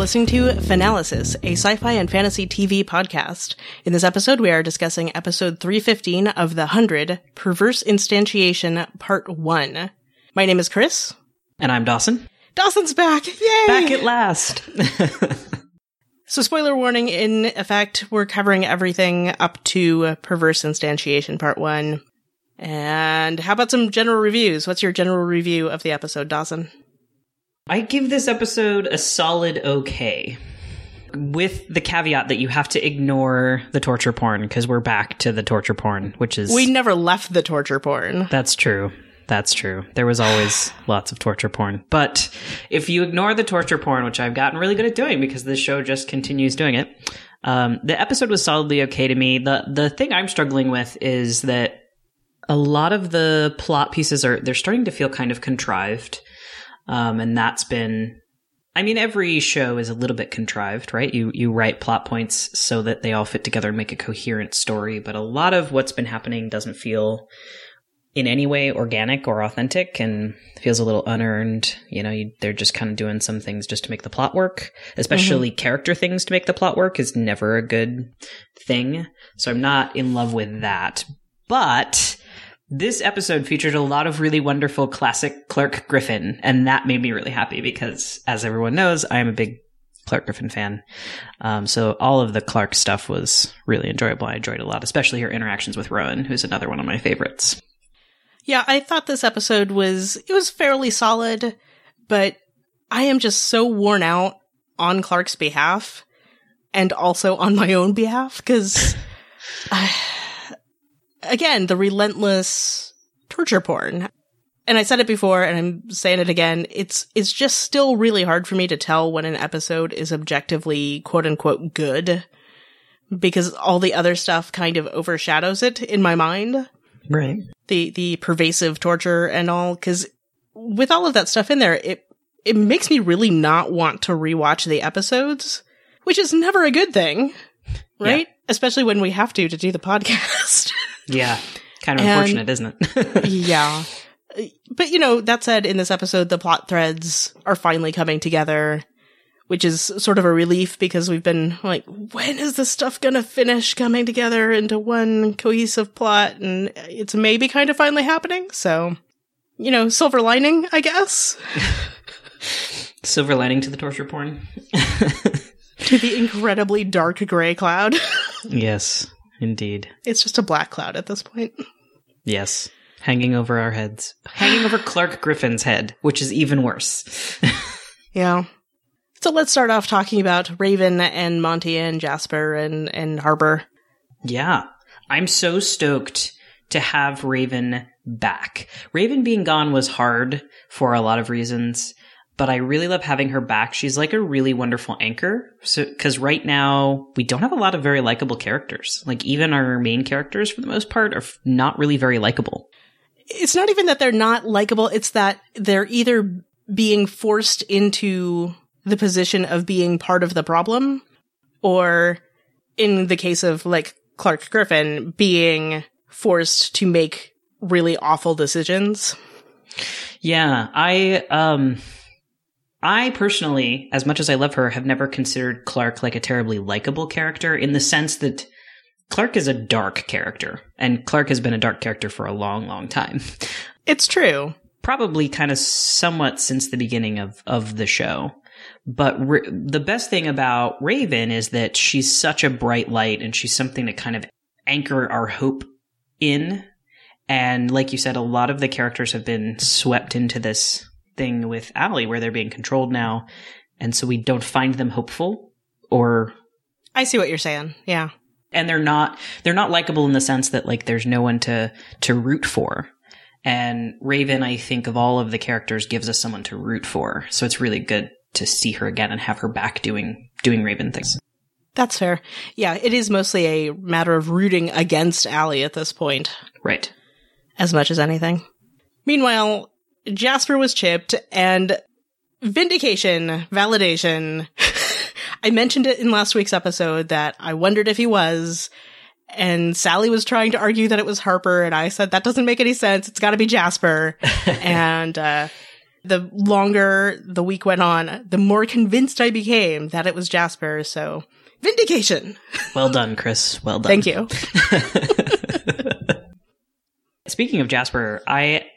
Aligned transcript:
Listening 0.00 0.24
to 0.28 0.44
Finalysis, 0.54 1.36
a 1.42 1.52
sci-fi 1.52 1.92
and 1.92 2.10
fantasy 2.10 2.46
TV 2.46 2.82
podcast. 2.82 3.54
In 3.84 3.92
this 3.92 4.02
episode, 4.02 4.40
we 4.40 4.50
are 4.50 4.62
discussing 4.62 5.14
episode 5.14 5.60
315 5.60 6.28
of 6.28 6.54
The 6.54 6.68
Hundred, 6.68 7.20
Perverse 7.34 7.82
Instantiation, 7.82 8.88
Part 8.98 9.28
1. 9.28 9.90
My 10.34 10.46
name 10.46 10.58
is 10.58 10.70
Kris. 10.70 11.12
And 11.58 11.70
I'm 11.70 11.84
Dawson. 11.84 12.26
Dawson's 12.54 12.94
back! 12.94 13.26
Yay! 13.26 13.66
Back 13.66 13.90
at 13.90 14.02
last! 14.02 14.62
so 16.26 16.40
spoiler 16.40 16.74
warning, 16.74 17.10
in 17.10 17.44
effect, 17.54 18.06
we're 18.10 18.24
covering 18.24 18.64
everything 18.64 19.34
up 19.38 19.62
to 19.64 20.16
Perverse 20.22 20.62
Instantiation, 20.62 21.38
Part 21.38 21.58
1. 21.58 22.00
And 22.58 23.38
how 23.38 23.52
about 23.52 23.70
some 23.70 23.90
general 23.90 24.18
reviews? 24.18 24.66
What's 24.66 24.82
your 24.82 24.92
general 24.92 25.22
review 25.22 25.68
of 25.68 25.82
the 25.82 25.92
episode, 25.92 26.28
Dawson? 26.28 26.70
I 27.70 27.82
give 27.82 28.10
this 28.10 28.26
episode 28.26 28.88
a 28.88 28.98
solid 28.98 29.60
okay. 29.64 30.36
With 31.14 31.72
the 31.72 31.80
caveat 31.80 32.26
that 32.26 32.38
you 32.38 32.48
have 32.48 32.68
to 32.70 32.84
ignore 32.84 33.62
the 33.70 33.78
torture 33.78 34.12
porn 34.12 34.42
because 34.42 34.66
we're 34.66 34.80
back 34.80 35.20
to 35.20 35.30
the 35.30 35.44
torture 35.44 35.74
porn, 35.74 36.14
which 36.18 36.36
is. 36.36 36.52
We 36.52 36.66
never 36.66 36.94
left 36.94 37.32
the 37.32 37.42
torture 37.42 37.78
porn. 37.78 38.26
That's 38.28 38.56
true. 38.56 38.90
That's 39.28 39.54
true. 39.54 39.84
There 39.94 40.04
was 40.06 40.18
always 40.18 40.72
lots 40.88 41.12
of 41.12 41.20
torture 41.20 41.48
porn. 41.48 41.84
But 41.90 42.28
if 42.70 42.88
you 42.88 43.04
ignore 43.04 43.34
the 43.34 43.44
torture 43.44 43.78
porn, 43.78 44.04
which 44.04 44.18
I've 44.18 44.34
gotten 44.34 44.58
really 44.58 44.74
good 44.74 44.86
at 44.86 44.96
doing 44.96 45.20
because 45.20 45.44
this 45.44 45.60
show 45.60 45.80
just 45.80 46.08
continues 46.08 46.56
doing 46.56 46.74
it, 46.74 46.88
um, 47.44 47.78
the 47.84 47.98
episode 48.00 48.30
was 48.30 48.42
solidly 48.42 48.82
okay 48.82 49.06
to 49.06 49.14
me. 49.14 49.38
The 49.38 49.64
the 49.68 49.90
thing 49.90 50.12
I'm 50.12 50.26
struggling 50.26 50.72
with 50.72 50.98
is 51.00 51.42
that 51.42 51.84
a 52.48 52.56
lot 52.56 52.92
of 52.92 53.10
the 53.10 53.54
plot 53.58 53.92
pieces 53.92 54.24
are 54.24 54.40
they're 54.40 54.54
starting 54.54 54.86
to 54.86 54.90
feel 54.90 55.08
kind 55.08 55.30
of 55.30 55.40
contrived. 55.40 56.20
Um, 56.88 57.20
and 57.20 57.36
that's 57.36 57.64
been, 57.64 58.20
I 58.74 58.82
mean, 58.82 58.98
every 58.98 59.40
show 59.40 59.78
is 59.78 59.88
a 59.88 59.94
little 59.94 60.16
bit 60.16 60.30
contrived, 60.30 60.94
right? 60.94 61.12
You, 61.12 61.30
you 61.34 61.52
write 61.52 61.80
plot 61.80 62.04
points 62.04 62.58
so 62.58 62.82
that 62.82 63.02
they 63.02 63.12
all 63.12 63.24
fit 63.24 63.44
together 63.44 63.68
and 63.68 63.76
make 63.76 63.92
a 63.92 63.96
coherent 63.96 64.54
story. 64.54 64.98
But 64.98 65.16
a 65.16 65.20
lot 65.20 65.54
of 65.54 65.72
what's 65.72 65.92
been 65.92 66.06
happening 66.06 66.48
doesn't 66.48 66.74
feel 66.74 67.28
in 68.14 68.26
any 68.26 68.44
way 68.44 68.72
organic 68.72 69.28
or 69.28 69.42
authentic 69.42 70.00
and 70.00 70.34
feels 70.60 70.80
a 70.80 70.84
little 70.84 71.04
unearned. 71.06 71.76
You 71.90 72.02
know, 72.02 72.10
you, 72.10 72.32
they're 72.40 72.52
just 72.52 72.74
kind 72.74 72.90
of 72.90 72.96
doing 72.96 73.20
some 73.20 73.40
things 73.40 73.66
just 73.66 73.84
to 73.84 73.90
make 73.90 74.02
the 74.02 74.10
plot 74.10 74.34
work, 74.34 74.72
especially 74.96 75.50
mm-hmm. 75.50 75.56
character 75.56 75.94
things 75.94 76.24
to 76.24 76.32
make 76.32 76.46
the 76.46 76.54
plot 76.54 76.76
work 76.76 76.98
is 76.98 77.14
never 77.14 77.56
a 77.56 77.66
good 77.66 78.12
thing. 78.66 79.06
So 79.36 79.50
I'm 79.50 79.60
not 79.60 79.94
in 79.94 80.14
love 80.14 80.32
with 80.32 80.60
that. 80.60 81.04
But 81.46 82.16
this 82.70 83.00
episode 83.00 83.46
featured 83.46 83.74
a 83.74 83.80
lot 83.80 84.06
of 84.06 84.20
really 84.20 84.40
wonderful 84.40 84.86
classic 84.86 85.48
Clarke 85.48 85.88
Griffin, 85.88 86.38
and 86.42 86.68
that 86.68 86.86
made 86.86 87.02
me 87.02 87.12
really 87.12 87.32
happy 87.32 87.60
because, 87.60 88.20
as 88.26 88.44
everyone 88.44 88.74
knows, 88.74 89.04
I 89.04 89.18
am 89.18 89.28
a 89.28 89.32
big 89.32 89.58
Clarke 90.06 90.24
Griffin 90.24 90.48
fan. 90.48 90.82
Um, 91.40 91.66
so 91.66 91.96
all 92.00 92.20
of 92.20 92.32
the 92.32 92.40
Clarke 92.40 92.74
stuff 92.74 93.08
was 93.08 93.52
really 93.66 93.90
enjoyable. 93.90 94.26
I 94.26 94.36
enjoyed 94.36 94.60
a 94.60 94.66
lot, 94.66 94.84
especially 94.84 95.20
her 95.20 95.30
interactions 95.30 95.76
with 95.76 95.90
Roan, 95.90 96.24
who's 96.24 96.44
another 96.44 96.68
one 96.68 96.80
of 96.80 96.86
my 96.86 96.98
favorites. 96.98 97.60
Yeah, 98.44 98.64
I 98.66 98.80
thought 98.80 99.06
this 99.06 99.24
episode 99.24 99.70
was 99.70 100.16
it 100.16 100.32
was 100.32 100.48
fairly 100.48 100.90
solid, 100.90 101.56
but 102.08 102.36
I 102.90 103.02
am 103.02 103.18
just 103.18 103.42
so 103.42 103.66
worn 103.66 104.02
out 104.02 104.36
on 104.78 105.02
Clarke's 105.02 105.36
behalf 105.36 106.04
and 106.72 106.92
also 106.92 107.36
on 107.36 107.54
my 107.54 107.74
own 107.74 107.92
behalf 107.92 108.38
because 108.38 108.96
again, 111.22 111.66
the 111.66 111.76
relentless 111.76 112.92
torture 113.28 113.60
porn. 113.60 114.08
And 114.66 114.78
I 114.78 114.82
said 114.82 115.00
it 115.00 115.06
before 115.06 115.42
and 115.42 115.58
I'm 115.58 115.90
saying 115.90 116.20
it 116.20 116.28
again. 116.28 116.66
It's, 116.70 117.06
it's 117.14 117.32
just 117.32 117.58
still 117.58 117.96
really 117.96 118.22
hard 118.22 118.46
for 118.46 118.54
me 118.54 118.68
to 118.68 118.76
tell 118.76 119.10
when 119.10 119.24
an 119.24 119.36
episode 119.36 119.92
is 119.92 120.12
objectively 120.12 121.00
quote 121.00 121.26
unquote 121.26 121.74
good 121.74 122.24
because 123.16 123.52
all 123.54 123.80
the 123.80 123.94
other 123.94 124.14
stuff 124.14 124.52
kind 124.52 124.76
of 124.76 124.86
overshadows 124.88 125.62
it 125.62 125.82
in 125.82 126.02
my 126.02 126.14
mind. 126.14 126.68
Right. 127.08 127.40
The, 127.66 127.90
the 127.90 128.16
pervasive 128.16 128.78
torture 128.78 129.26
and 129.26 129.50
all. 129.50 129.74
Cause 129.74 130.06
with 130.54 130.90
all 130.90 131.06
of 131.06 131.14
that 131.14 131.28
stuff 131.28 131.50
in 131.50 131.58
there, 131.58 131.74
it, 131.74 132.06
it 132.44 132.56
makes 132.56 132.90
me 132.90 133.00
really 133.00 133.30
not 133.30 133.72
want 133.72 134.02
to 134.02 134.12
rewatch 134.12 134.66
the 134.66 134.82
episodes, 134.82 135.62
which 136.04 136.18
is 136.18 136.32
never 136.32 136.64
a 136.64 136.70
good 136.70 136.92
thing. 136.92 137.32
Right? 137.98 138.28
Yeah. 138.28 138.34
Especially 138.50 138.84
when 138.84 139.00
we 139.00 139.10
have 139.12 139.32
to 139.34 139.48
to 139.48 139.56
do 139.56 139.72
the 139.72 139.78
podcast. 139.78 140.72
Yeah. 141.06 141.38
Kind 141.82 141.98
of 141.98 142.06
and, 142.06 142.12
unfortunate, 142.12 142.48
isn't 142.48 142.76
it? 142.78 143.24
yeah. 143.26 143.82
But, 144.70 144.90
you 144.90 144.98
know, 144.98 145.20
that 145.20 145.42
said, 145.42 145.66
in 145.66 145.76
this 145.76 145.90
episode, 145.90 146.28
the 146.28 146.38
plot 146.38 146.68
threads 146.68 147.34
are 147.44 147.56
finally 147.56 147.90
coming 147.90 148.20
together, 148.20 148.84
which 149.48 149.64
is 149.64 149.80
sort 149.80 150.18
of 150.18 150.24
a 150.24 150.32
relief 150.32 150.78
because 150.78 151.10
we've 151.10 151.22
been 151.22 151.58
like, 151.64 151.84
when 151.86 152.38
is 152.38 152.54
this 152.54 152.70
stuff 152.70 153.00
gonna 153.00 153.24
finish 153.24 153.74
coming 153.74 154.06
together 154.06 154.52
into 154.52 154.78
one 154.78 155.34
cohesive 155.34 155.94
plot? 155.96 156.36
And 156.36 156.70
it's 156.76 157.14
maybe 157.14 157.48
kind 157.48 157.70
of 157.70 157.76
finally 157.76 158.04
happening. 158.04 158.48
So, 158.52 158.96
you 159.58 159.72
know, 159.72 159.88
silver 159.88 160.20
lining, 160.20 160.66
I 160.70 160.80
guess. 160.80 161.36
silver 163.02 163.34
lining 163.34 163.62
to 163.62 163.70
the 163.70 163.76
torture 163.76 164.04
porn. 164.04 164.46
to 165.78 165.98
the 165.98 166.16
incredibly 166.16 166.84
dark 166.84 167.26
gray 167.26 167.54
cloud. 167.56 167.96
Yes. 168.44 169.10
Indeed. 169.40 169.88
It's 170.04 170.22
just 170.22 170.38
a 170.38 170.42
black 170.42 170.70
cloud 170.70 170.96
at 170.96 171.06
this 171.06 171.22
point. 171.22 171.52
Yes. 172.24 172.68
Hanging 173.00 173.34
over 173.34 173.58
our 173.58 173.70
heads. 173.70 174.14
Hanging 174.26 174.64
over 174.64 174.78
Clarke 174.78 175.22
Griffin's 175.22 175.62
head, 175.62 175.96
which 176.02 176.20
is 176.20 176.32
even 176.32 176.62
worse. 176.62 177.38
yeah. 178.12 178.44
So 179.22 179.30
let's 179.30 179.50
start 179.50 179.70
off 179.70 179.86
talking 179.86 180.20
about 180.20 180.50
Raven 180.58 181.00
and 181.00 181.40
Monty 181.40 181.78
and 181.78 182.00
Jasper 182.00 182.54
and, 182.54 182.94
and 182.94 183.18
Harper. 183.18 183.64
Yeah. 184.24 184.64
I'm 185.08 185.26
so 185.26 185.60
stoked 185.60 186.32
to 186.70 186.80
have 186.80 187.24
Raven 187.24 187.86
back. 188.06 188.68
Raven 188.92 189.22
being 189.22 189.44
gone 189.44 189.72
was 189.72 189.88
hard 189.88 190.42
for 190.68 190.94
a 190.94 191.00
lot 191.00 191.18
of 191.18 191.30
reasons 191.30 191.94
but 192.40 192.48
I 192.48 192.56
really 192.56 192.88
love 192.88 193.04
having 193.04 193.28
her 193.28 193.42
back. 193.42 193.74
She's 193.74 193.98
like 193.98 194.14
a 194.14 194.20
really 194.20 194.54
wonderful 194.54 194.96
anchor. 194.98 195.54
So, 195.60 195.84
cause 195.96 196.16
right 196.16 196.42
now 196.42 197.08
we 197.14 197.22
don't 197.22 197.42
have 197.42 197.52
a 197.52 197.54
lot 197.56 197.74
of 197.74 197.82
very 197.82 198.00
likable 198.00 198.36
characters. 198.36 199.04
Like 199.04 199.26
even 199.26 199.52
our 199.52 199.78
main 199.78 200.04
characters 200.04 200.50
for 200.50 200.62
the 200.62 200.66
most 200.66 200.88
part 200.88 201.14
are 201.14 201.22
not 201.44 201.78
really 201.78 201.98
very 201.98 202.18
likable. 202.18 202.70
It's 203.26 203.54
not 203.54 203.68
even 203.68 203.84
that 203.84 203.98
they're 203.98 204.10
not 204.10 204.46
likable. 204.46 204.86
It's 204.88 205.10
that 205.10 205.38
they're 205.54 205.84
either 205.90 206.42
being 206.72 207.04
forced 207.04 207.60
into 207.64 208.54
the 208.86 208.96
position 208.96 209.44
of 209.44 209.66
being 209.66 209.98
part 209.98 210.22
of 210.22 210.32
the 210.32 210.42
problem 210.42 211.02
or 211.60 212.20
in 212.78 213.08
the 213.08 213.16
case 213.16 213.42
of 213.42 213.66
like 213.66 213.94
Clarke 214.16 214.48
Griffin 214.48 215.10
being 215.10 215.84
forced 216.08 216.74
to 216.76 216.86
make 216.86 217.34
really 217.60 217.98
awful 217.98 218.34
decisions. 218.34 219.14
Yeah, 220.22 220.68
I 220.72 221.26
um 221.28 221.76
I 222.82 223.10
personally, 223.10 223.88
as 223.92 224.06
much 224.06 224.20
as 224.20 224.30
I 224.30 224.36
love 224.36 224.54
her, 224.54 224.70
have 224.70 224.86
never 224.86 225.06
considered 225.06 225.64
Clarke 225.66 226.02
like 226.02 226.14
a 226.14 226.20
terribly 226.20 226.58
likable 226.58 227.06
character 227.06 227.54
in 227.54 227.72
the 227.72 227.80
sense 227.80 228.16
that 228.18 228.46
Clarke 229.10 229.36
is 229.36 229.48
a 229.48 229.54
dark 229.54 230.06
character, 230.06 230.60
and 230.78 231.04
Clarke 231.04 231.28
has 231.28 231.40
been 231.40 231.52
a 231.52 231.58
dark 231.58 231.80
character 231.80 232.08
for 232.08 232.26
a 232.26 232.32
long, 232.32 232.66
long 232.66 232.88
time. 232.88 233.20
It's 233.86 234.06
true. 234.06 234.54
Probably 234.82 235.28
kind 235.28 235.50
of 235.50 235.58
somewhat 235.58 236.38
since 236.38 236.70
the 236.70 236.76
beginning 236.76 237.18
of, 237.18 237.42
of 237.46 237.76
the 237.76 237.86
show. 237.86 238.30
But 238.86 239.18
the 239.18 239.80
best 239.80 240.10
thing 240.10 240.28
about 240.28 240.82
Raven 240.82 241.30
is 241.30 241.48
that 241.48 241.76
she's 241.76 242.14
such 242.14 242.44
a 242.44 242.50
bright 242.50 242.88
light 242.88 243.20
and 243.22 243.34
she's 243.34 243.56
something 243.56 243.86
to 243.86 243.92
kind 243.92 244.16
of 244.16 244.26
anchor 244.66 245.10
our 245.10 245.26
hope 245.26 245.64
in. 246.20 246.64
And 247.28 247.70
like 247.70 247.92
you 247.92 247.98
said, 247.98 248.16
a 248.16 248.20
lot 248.20 248.50
of 248.50 248.60
the 248.60 248.68
characters 248.68 249.12
have 249.12 249.24
been 249.24 249.58
swept 249.58 250.14
into 250.14 250.38
this 250.38 250.89
thing 251.16 251.48
with 251.48 251.72
Allie 251.74 252.06
where 252.06 252.20
they're 252.20 252.30
being 252.30 252.50
controlled 252.50 252.92
now. 252.92 253.26
And 253.78 253.94
so 253.94 254.06
we 254.06 254.18
don't 254.18 254.44
find 254.44 254.74
them 254.74 254.90
hopeful 254.90 255.52
or. 255.90 256.34
I 256.94 257.04
see 257.04 257.18
what 257.18 257.28
you're 257.28 257.38
saying. 257.38 257.74
Yeah. 257.86 258.10
And 258.52 258.68
they're 258.68 258.78
not, 258.78 259.18
they're 259.42 259.54
not 259.54 259.70
likable 259.70 260.06
in 260.06 260.12
the 260.12 260.20
sense 260.20 260.50
that 260.50 260.66
like 260.66 260.84
there's 260.84 261.06
no 261.06 261.22
one 261.22 261.38
to, 261.40 261.72
to 262.02 262.14
root 262.14 262.44
for. 262.44 262.88
And 263.44 263.94
Raven, 264.00 264.42
I 264.42 264.56
think 264.56 264.86
of 264.86 264.96
all 264.96 265.18
of 265.18 265.30
the 265.30 265.38
characters 265.38 265.86
gives 265.86 266.08
us 266.08 266.20
someone 266.20 266.42
to 266.44 266.56
root 266.56 266.84
for. 266.84 267.26
So 267.30 267.46
it's 267.46 267.60
really 267.60 267.78
good 267.78 268.10
to 268.34 268.46
see 268.46 268.72
her 268.72 268.86
again 268.86 269.12
and 269.12 269.20
have 269.20 269.38
her 269.38 269.48
back 269.48 269.82
doing, 269.82 270.30
doing 270.42 270.62
Raven 270.62 270.92
things. 270.92 271.18
That's 271.74 271.98
fair. 271.98 272.20
Yeah, 272.56 272.74
it 272.74 272.92
is 272.92 273.08
mostly 273.08 273.46
a 273.46 273.72
matter 273.72 274.14
of 274.14 274.30
rooting 274.30 274.70
against 274.70 275.26
Allie 275.26 275.64
at 275.64 275.72
this 275.72 275.92
point. 275.92 276.36
Right. 276.62 276.92
As 277.58 277.72
much 277.72 277.90
as 277.90 277.98
anything. 277.98 278.44
Meanwhile, 279.06 279.70
Jasper 280.06 280.56
was 280.58 280.74
chipped 280.74 281.14
and 281.32 281.78
vindication, 282.42 283.46
validation. 283.52 284.48
I 285.42 285.50
mentioned 285.50 285.86
it 285.86 285.98
in 285.98 286.10
last 286.10 286.34
week's 286.34 286.52
episode 286.52 287.08
that 287.08 287.36
I 287.38 287.54
wondered 287.54 287.88
if 287.88 287.96
he 287.96 288.06
was. 288.06 288.70
And 289.30 289.76
Sally 289.76 290.10
was 290.10 290.24
trying 290.24 290.52
to 290.52 290.58
argue 290.58 290.88
that 290.88 290.98
it 290.98 291.06
was 291.06 291.20
Harper, 291.20 291.62
and 291.62 291.72
I 291.74 291.88
said 291.88 292.10
that 292.10 292.24
doesn't 292.24 292.44
make 292.44 292.58
any 292.60 292.74
sense. 292.74 293.08
It's 293.08 293.20
got 293.20 293.30
to 293.30 293.36
be 293.36 293.46
Jasper. 293.46 294.18
and 294.46 295.16
uh, 295.16 295.48
The 296.04 296.28
longer 296.32 297.20
the 297.24 297.42
week 297.44 297.64
went 297.64 297.80
on, 297.80 298.26
the 298.28 298.38
more 298.38 298.66
convinced 298.66 299.20
I 299.20 299.30
became 299.30 299.88
that 299.90 300.06
it 300.08 300.14
was 300.16 300.28
Jasper. 300.28 300.82
So 300.82 301.24
vindication. 301.62 302.36
Well 302.74 302.88
done, 302.88 303.16
Kris. 303.16 303.62
Well 303.64 303.80
done. 303.80 303.90
Thank 304.00 304.06
you. 304.06 304.28
Speaking 307.26 307.60
of 307.60 307.68
Jasper, 307.68 308.22
I 308.26 308.69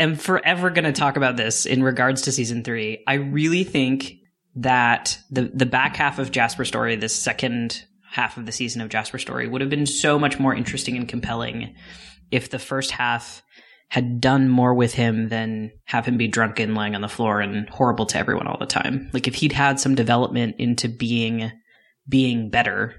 am 0.00 0.16
forever 0.16 0.70
going 0.70 0.84
to 0.84 0.92
talk 0.92 1.16
about 1.16 1.36
this 1.36 1.66
in 1.66 1.82
regards 1.82 2.22
to 2.22 2.32
season 2.32 2.64
three. 2.64 3.02
I 3.06 3.14
really 3.14 3.64
think 3.64 4.14
that 4.56 5.18
the 5.30 5.50
the 5.54 5.66
back 5.66 5.96
half 5.96 6.18
of 6.18 6.32
Jasper 6.32 6.64
story, 6.64 6.96
this 6.96 7.14
second 7.14 7.84
half 8.10 8.36
of 8.36 8.46
the 8.46 8.52
season 8.52 8.80
of 8.80 8.88
Jasper 8.88 9.18
story, 9.18 9.46
would 9.46 9.60
have 9.60 9.70
been 9.70 9.86
so 9.86 10.18
much 10.18 10.38
more 10.38 10.54
interesting 10.54 10.96
and 10.96 11.08
compelling 11.08 11.74
if 12.30 12.50
the 12.50 12.58
first 12.58 12.90
half 12.90 13.42
had 13.88 14.20
done 14.20 14.48
more 14.48 14.72
with 14.72 14.94
him 14.94 15.28
than 15.28 15.72
have 15.84 16.06
him 16.06 16.16
be 16.16 16.28
drunken, 16.28 16.74
lying 16.74 16.94
on 16.94 17.00
the 17.00 17.08
floor, 17.08 17.40
and 17.40 17.68
horrible 17.68 18.06
to 18.06 18.18
everyone 18.18 18.46
all 18.46 18.58
the 18.58 18.66
time. 18.66 19.10
Like 19.12 19.26
if 19.26 19.34
he'd 19.34 19.52
had 19.52 19.80
some 19.80 19.94
development 19.94 20.56
into 20.58 20.88
being 20.88 21.52
being 22.08 22.50
better, 22.50 22.94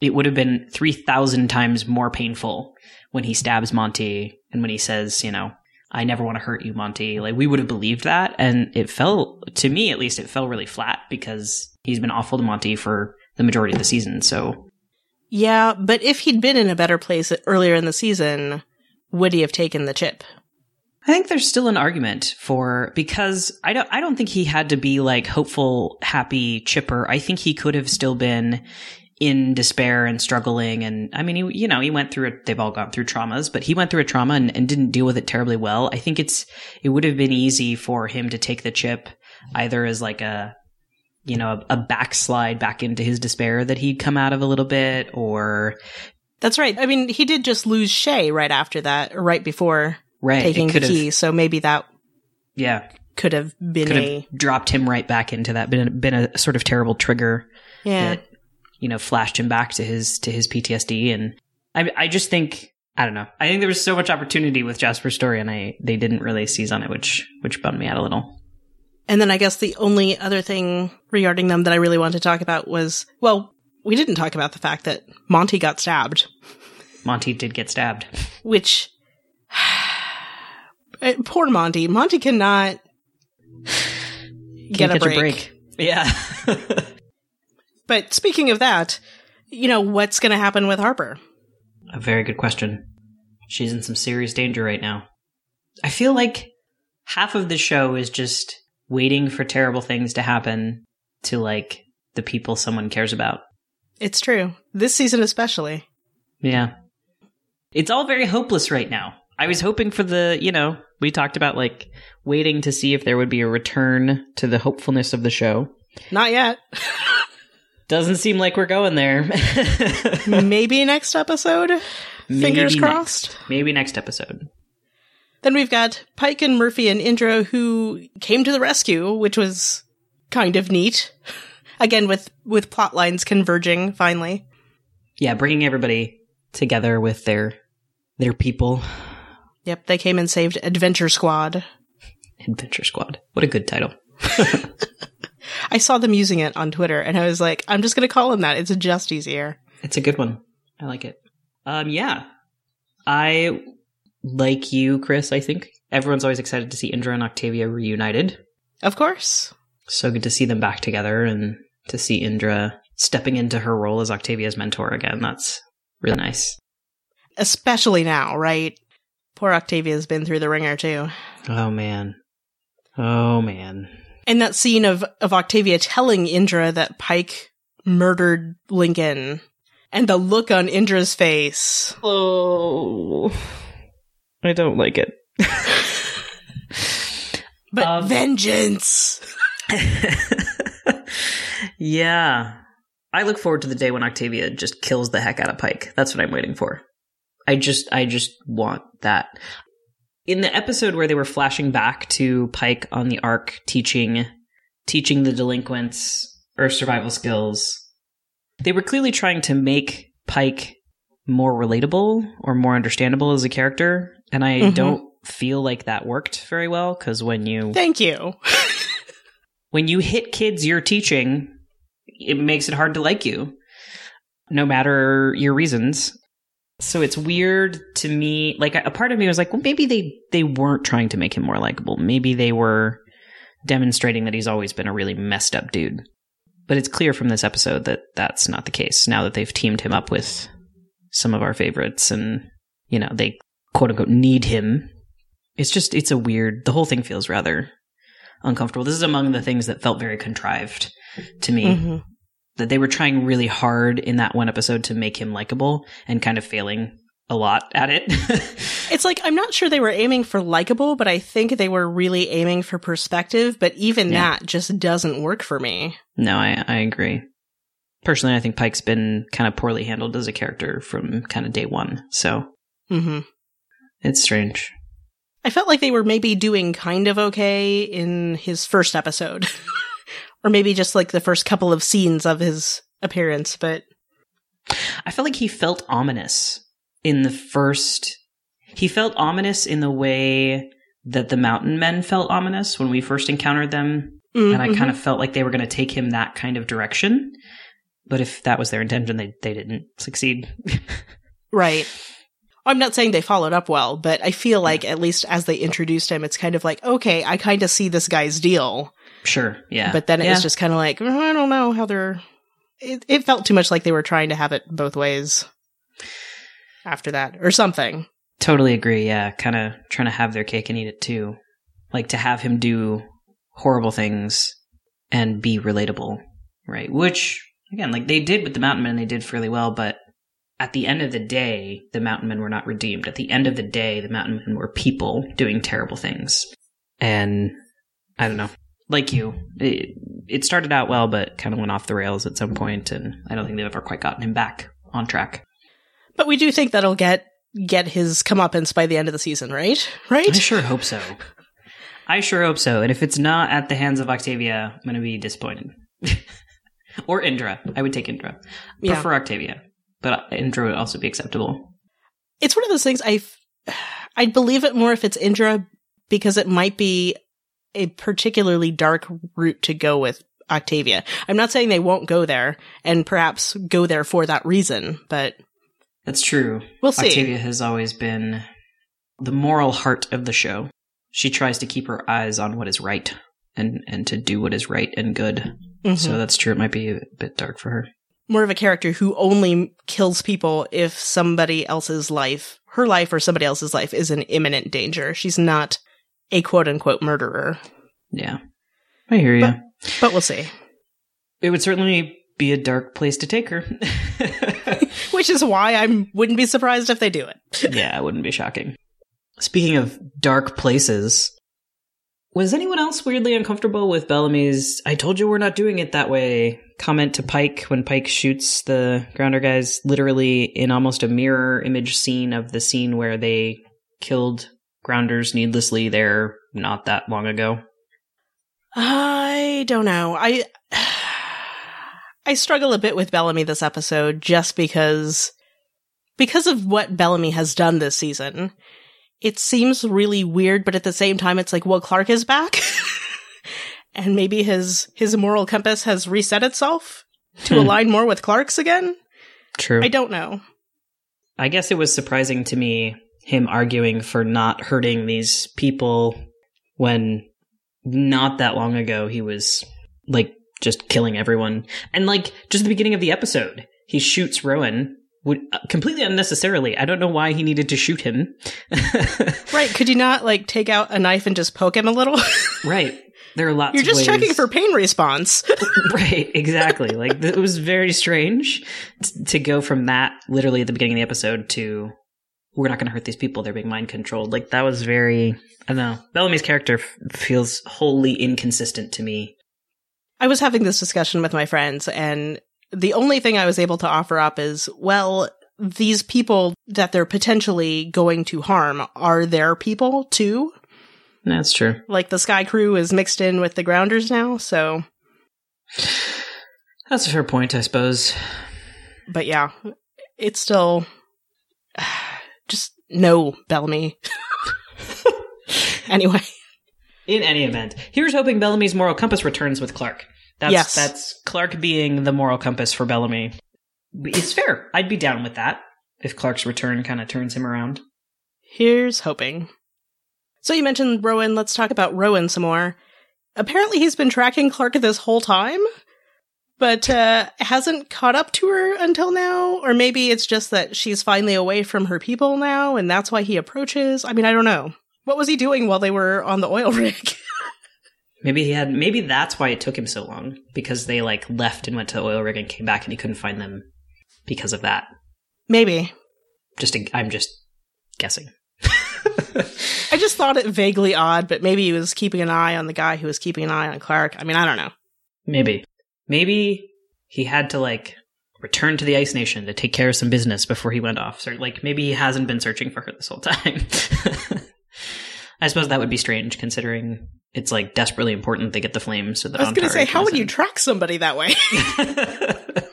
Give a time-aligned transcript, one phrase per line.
[0.00, 2.74] it would have been three thousand times more painful
[3.10, 5.52] when he stabs Monty and when he says, you know,
[5.92, 7.20] I never want to hurt you, Monty.
[7.20, 8.34] Like we would have believed that.
[8.38, 12.38] And it fell, to me at least, it fell really flat because he's been awful
[12.38, 14.22] to Monty for the majority of the season.
[14.22, 14.68] So.
[15.28, 18.62] Yeah, but if he'd been in a better place earlier in the season,
[19.10, 20.24] would he have taken the chip?
[21.04, 24.68] I think there's still an argument for because I don't I don't think he had
[24.70, 27.10] to be like hopeful, happy, chipper.
[27.10, 28.62] I think he could have still been
[29.22, 30.82] in despair and struggling.
[30.82, 32.44] And I mean, he, you know, he went through it.
[32.44, 35.06] They've all gone through traumas, but he went through a trauma and, and didn't deal
[35.06, 35.88] with it terribly well.
[35.92, 36.44] I think it's,
[36.82, 39.08] it would have been easy for him to take the chip
[39.54, 40.56] either as like a,
[41.24, 44.46] you know, a, a backslide back into his despair that he'd come out of a
[44.46, 45.76] little bit or.
[46.40, 46.76] That's right.
[46.76, 50.66] I mean, he did just lose Shay right after that, or right before right, taking
[50.66, 51.12] the key.
[51.12, 51.86] So maybe that.
[52.56, 52.90] Yeah.
[53.14, 54.20] Could have been could a.
[54.20, 57.46] Have dropped him right back into that, been, been a sort of terrible trigger.
[57.84, 58.16] Yeah.
[58.16, 58.28] That,
[58.82, 61.14] you know, flashed him back to his to his PTSD.
[61.14, 61.40] And
[61.74, 63.28] I I just think I don't know.
[63.38, 66.46] I think there was so much opportunity with Jasper's story, and I they didn't really
[66.48, 68.40] seize on it, which which bummed me out a little.
[69.06, 72.20] And then I guess the only other thing regarding them that I really wanted to
[72.20, 76.26] talk about was well, we didn't talk about the fact that Monty got stabbed.
[77.04, 78.06] Monty did get stabbed,
[78.42, 78.90] which
[81.00, 81.86] eh, poor Monty.
[81.86, 82.80] Monty cannot
[84.72, 85.16] get a break.
[85.16, 85.52] a break.
[85.78, 86.10] Yeah.
[87.92, 88.98] But speaking of that,
[89.50, 91.18] you know, what's going to happen with Harper?
[91.92, 92.86] A very good question.
[93.50, 95.08] She's in some serious danger right now.
[95.84, 96.48] I feel like
[97.04, 98.56] half of the show is just
[98.88, 100.84] waiting for terrible things to happen
[101.24, 101.82] to like
[102.14, 103.40] the people someone cares about.
[104.00, 104.54] It's true.
[104.72, 105.84] This season especially.
[106.40, 106.76] Yeah.
[107.72, 109.16] It's all very hopeless right now.
[109.38, 111.88] I was hoping for the, you know, we talked about like
[112.24, 115.68] waiting to see if there would be a return to the hopefulness of the show.
[116.10, 116.56] Not yet.
[117.92, 119.28] Doesn't seem like we're going there.
[120.26, 121.68] Maybe next episode.
[122.26, 123.32] Maybe Fingers crossed.
[123.32, 123.50] Next.
[123.50, 124.48] Maybe next episode.
[125.42, 129.82] Then we've got Pike and Murphy and Indra who came to the rescue, which was
[130.30, 131.12] kind of neat.
[131.80, 134.46] Again, with with plot lines converging finally.
[135.18, 136.18] Yeah, bringing everybody
[136.52, 137.52] together with their
[138.16, 138.80] their people.
[139.64, 141.62] Yep, they came and saved Adventure Squad.
[142.40, 143.20] Adventure Squad.
[143.34, 143.92] What a good title.
[145.72, 148.12] I saw them using it on Twitter and I was like, I'm just going to
[148.12, 148.58] call them that.
[148.58, 149.58] It's just easier.
[149.82, 150.40] It's a good one.
[150.78, 151.16] I like it.
[151.64, 152.24] Um, yeah.
[153.06, 153.62] I,
[154.22, 158.38] like you, Kris, I think everyone's always excited to see Indra and Octavia reunited.
[158.82, 159.54] Of course.
[159.88, 161.56] So good to see them back together and
[161.88, 165.20] to see Indra stepping into her role as Octavia's mentor again.
[165.20, 165.58] That's
[166.02, 166.58] really nice.
[167.38, 168.78] Especially now, right?
[169.36, 171.08] Poor Octavia's been through the ringer too.
[171.48, 172.14] Oh man.
[172.98, 173.88] Oh man.
[174.26, 177.50] And that scene of, of Octavia telling Indra that Pike
[177.84, 179.40] murdered Lincoln
[179.92, 181.94] and the look on Indra's face.
[182.02, 183.32] Oh,
[184.42, 185.14] I don't like it.
[187.72, 189.20] but um, vengeance.
[191.78, 192.58] yeah.
[193.12, 195.92] I look forward to the day when Octavia just kills the heck out of Pike.
[195.96, 196.82] That's what I'm waiting for.
[197.46, 199.38] I just I just want that
[200.26, 204.26] in the episode where they were flashing back to Pike on the Ark teaching
[204.86, 207.78] teaching the delinquents or survival skills,
[208.62, 210.76] they were clearly trying to make Pike
[211.26, 214.74] more relatable or more understandable as a character, and I mm-hmm.
[214.74, 218.34] don't feel like that worked very well because when you Thank you.
[219.70, 221.48] when you hit kids you're teaching,
[222.06, 223.56] it makes it hard to like you.
[224.50, 226.18] No matter your reasons.
[226.82, 228.56] So it's weird to me.
[228.58, 231.34] Like a part of me was like, well, maybe they they weren't trying to make
[231.34, 231.96] him more likable.
[231.96, 233.00] Maybe they were
[233.64, 236.02] demonstrating that he's always been a really messed up dude.
[236.66, 239.06] But it's clear from this episode that that's not the case.
[239.06, 240.48] Now that they've teamed him up with
[241.12, 242.50] some of our favorites, and
[242.88, 243.38] you know they
[243.74, 244.90] quote unquote need him.
[245.56, 246.64] It's just it's a weird.
[246.64, 247.70] The whole thing feels rather
[248.42, 248.84] uncomfortable.
[248.84, 250.92] This is among the things that felt very contrived
[251.42, 251.64] to me.
[251.64, 252.11] Mm-hmm
[252.56, 256.22] that they were trying really hard in that one episode to make him likable and
[256.22, 256.98] kind of failing
[257.30, 258.04] a lot at it.
[258.90, 261.88] it's like I'm not sure they were aiming for likable, but I think they were
[261.88, 264.38] really aiming for perspective, but even yeah.
[264.38, 265.96] that just doesn't work for me.
[266.16, 267.22] No, I I agree.
[268.04, 271.52] Personally, I think Pike's been kind of poorly handled as a character from kind of
[271.52, 272.04] day one.
[272.10, 272.46] So
[272.90, 273.20] mm-hmm.
[274.00, 274.72] it's strange.
[275.44, 279.46] I felt like they were maybe doing kind of okay in his first episode.
[280.44, 283.84] or maybe just like the first couple of scenes of his appearance, but
[285.04, 286.60] I felt like he felt ominous
[287.04, 288.18] in the first
[288.74, 290.70] he felt ominous in the way
[291.04, 294.54] that the mountain men felt ominous when we first encountered them mm-hmm.
[294.54, 296.66] and I kind of felt like they were going to take him that kind of
[296.66, 297.32] direction.
[298.06, 300.52] But if that was their intention, they they didn't succeed.
[301.52, 301.86] right.
[302.64, 305.56] I'm not saying they followed up well, but I feel like at least as they
[305.56, 308.94] introduced him, it's kind of like, okay, I kind of see this guy's deal.
[309.24, 309.90] Sure, yeah.
[309.92, 310.34] But then it yeah.
[310.34, 312.20] was just kind of like, oh, I don't know how they're.
[312.80, 315.44] It, it felt too much like they were trying to have it both ways
[316.84, 318.06] after that, or something.
[318.40, 319.30] Totally agree, yeah.
[319.30, 321.36] Kind of trying to have their cake and eat it too.
[321.92, 323.02] Like to have him do
[323.50, 324.54] horrible things
[325.12, 326.18] and be relatable,
[326.66, 326.90] right?
[326.90, 329.98] Which, again, like they did with the Mountain Men, they did fairly well, but
[330.62, 333.08] at the end of the day, the mountain men were not redeemed.
[333.08, 336.46] At the end of the day, the mountain men were people doing terrible things.
[337.00, 337.50] And
[338.16, 338.48] I don't know.
[338.88, 339.96] Like you, it,
[340.28, 343.16] it started out well, but kind of went off the rails at some point, and
[343.28, 345.44] I don't think they've ever quite gotten him back on track.
[346.16, 347.26] But we do think that'll get
[347.66, 349.90] get his comeuppance by the end of the season, right?
[350.10, 350.28] Right?
[350.28, 351.00] I sure hope so.
[352.06, 352.82] I sure hope so.
[352.82, 355.70] And if it's not at the hands of Octavia, I'm going to be disappointed.
[357.08, 357.58] or Indra.
[357.74, 358.40] I would take Indra.
[358.80, 358.94] Yeah.
[358.94, 359.60] Prefer Octavia
[360.02, 361.72] but Indra would also be acceptable.
[362.40, 363.22] It's one of those things I
[364.16, 365.66] I'd believe it more if it's Indra
[366.08, 367.16] because it might be
[367.74, 369.06] a particularly dark
[369.36, 371.04] route to go with Octavia.
[371.28, 375.36] I'm not saying they won't go there and perhaps go there for that reason, but
[376.04, 376.60] that's true.
[376.82, 377.06] We'll see.
[377.06, 378.42] Octavia has always been
[379.20, 380.68] the moral heart of the show.
[381.12, 383.14] She tries to keep her eyes on what is right
[383.56, 385.56] and and to do what is right and good.
[385.84, 385.94] Mm-hmm.
[385.94, 386.52] So that's true.
[386.52, 387.88] It might be a bit dark for her
[388.28, 393.20] more of a character who only kills people if somebody else's life, her life or
[393.20, 395.14] somebody else's life is in imminent danger.
[395.14, 395.78] She's not
[396.30, 397.58] a quote unquote murderer.
[398.10, 398.38] Yeah.
[399.10, 399.42] I hear you.
[399.42, 399.60] But,
[400.00, 400.46] but we'll see.
[401.40, 403.60] It would certainly be a dark place to take her.
[405.10, 407.74] Which is why I wouldn't be surprised if they do it.
[407.74, 408.76] yeah, it wouldn't be shocking.
[409.40, 411.36] Speaking of dark places,
[412.34, 416.10] was anyone else weirdly uncomfortable with Bellamy's I told you we're not doing it that
[416.10, 421.62] way comment to Pike when Pike shoots the grounder guys literally in almost a mirror
[421.62, 423.58] image scene of the scene where they
[424.00, 424.48] killed
[424.82, 427.60] grounders needlessly there not that long ago?
[428.74, 430.16] I don't know.
[430.18, 430.44] I
[432.26, 435.32] I struggle a bit with Bellamy this episode just because
[436.16, 438.52] because of what Bellamy has done this season
[439.22, 442.60] it seems really weird, but at the same time, it's like, well, Clarke is back.
[443.94, 447.04] and maybe his, his moral compass has reset itself
[447.44, 447.60] to hmm.
[447.60, 448.96] align more with Clarke's again.
[449.56, 449.80] True.
[449.82, 450.40] I don't know.
[451.38, 456.20] I guess it was surprising to me him arguing for not hurting these people
[456.76, 457.24] when
[457.84, 459.64] not that long ago he was
[460.08, 461.66] like just killing everyone.
[461.92, 466.76] And like just the beginning of the episode, he shoots Roan would uh, completely unnecessarily.
[466.76, 468.34] I don't know why he needed to shoot him.
[469.52, 469.70] right?
[469.74, 472.18] Could you not like take out a knife and just poke him a little?
[472.64, 472.98] right.
[473.34, 473.74] There are lots.
[473.74, 475.42] You're just checking for pain response.
[475.94, 476.30] right.
[476.34, 476.90] Exactly.
[476.90, 478.62] Like it was very strange
[479.02, 481.92] t- to go from that literally at the beginning of the episode to
[482.54, 483.42] we're not going to hurt these people.
[483.42, 484.32] They're being mind controlled.
[484.32, 485.34] Like that was very.
[485.62, 485.98] I don't know.
[486.12, 489.36] Bellamy's character f- feels wholly inconsistent to me.
[490.20, 492.40] I was having this discussion with my friends, and
[492.72, 497.04] the only thing I was able to offer up is, well, these people that they're
[497.04, 500.52] potentially going to harm are their people too.
[501.24, 501.80] That's true.
[501.88, 504.82] Like the Sky Crew is mixed in with the Grounders now, so.
[506.90, 508.14] That's a fair point, I suppose.
[509.08, 509.50] But yeah,
[510.18, 510.84] it's still.
[512.48, 513.98] Just no, Bellamy.
[515.88, 516.20] anyway.
[517.06, 520.06] In any event, here's hoping Bellamy's moral compass returns with Clarke.
[520.42, 520.74] That's yes.
[520.74, 523.30] that's Clarke being the moral compass for Bellamy.
[523.94, 524.68] It's fair.
[524.74, 525.60] I'd be down with that
[526.00, 527.80] if Clarke's return kind of turns him around.
[528.40, 529.48] Here's hoping.
[530.40, 531.36] So you mentioned Roan.
[531.36, 532.74] Let's talk about Roan some more.
[533.36, 535.60] Apparently, he's been tracking Clarke this whole time,
[536.58, 539.60] but uh, hasn't caught up to her until now.
[539.62, 543.22] Or maybe it's just that she's finally away from her people now, and that's why
[543.22, 544.04] he approaches.
[544.04, 544.74] I mean, I don't know.
[545.04, 547.14] What was he doing while they were on the oil rig?
[548.22, 548.72] Maybe he had.
[548.72, 551.96] Maybe that's why it took him so long because they like left and went to
[551.96, 553.62] the oil rig and came back and he couldn't find them
[554.26, 554.86] because of that.
[555.48, 555.92] Maybe.
[556.58, 557.30] Just a, I'm just
[557.98, 558.28] guessing.
[558.62, 562.72] I just thought it vaguely odd, but maybe he was keeping an eye on the
[562.72, 564.16] guy who was keeping an eye on Clarke.
[564.18, 564.70] I mean, I don't know.
[565.26, 565.64] Maybe.
[566.08, 566.70] Maybe
[567.06, 567.96] he had to like
[568.40, 571.20] return to the Ice Nation to take care of some business before he went off.
[571.20, 573.66] So like maybe he hasn't been searching for her this whole time.
[575.42, 579.20] I suppose that would be strange considering it's like desperately important they get the flames.
[579.20, 581.34] So that I was going to say, how would you track somebody that way?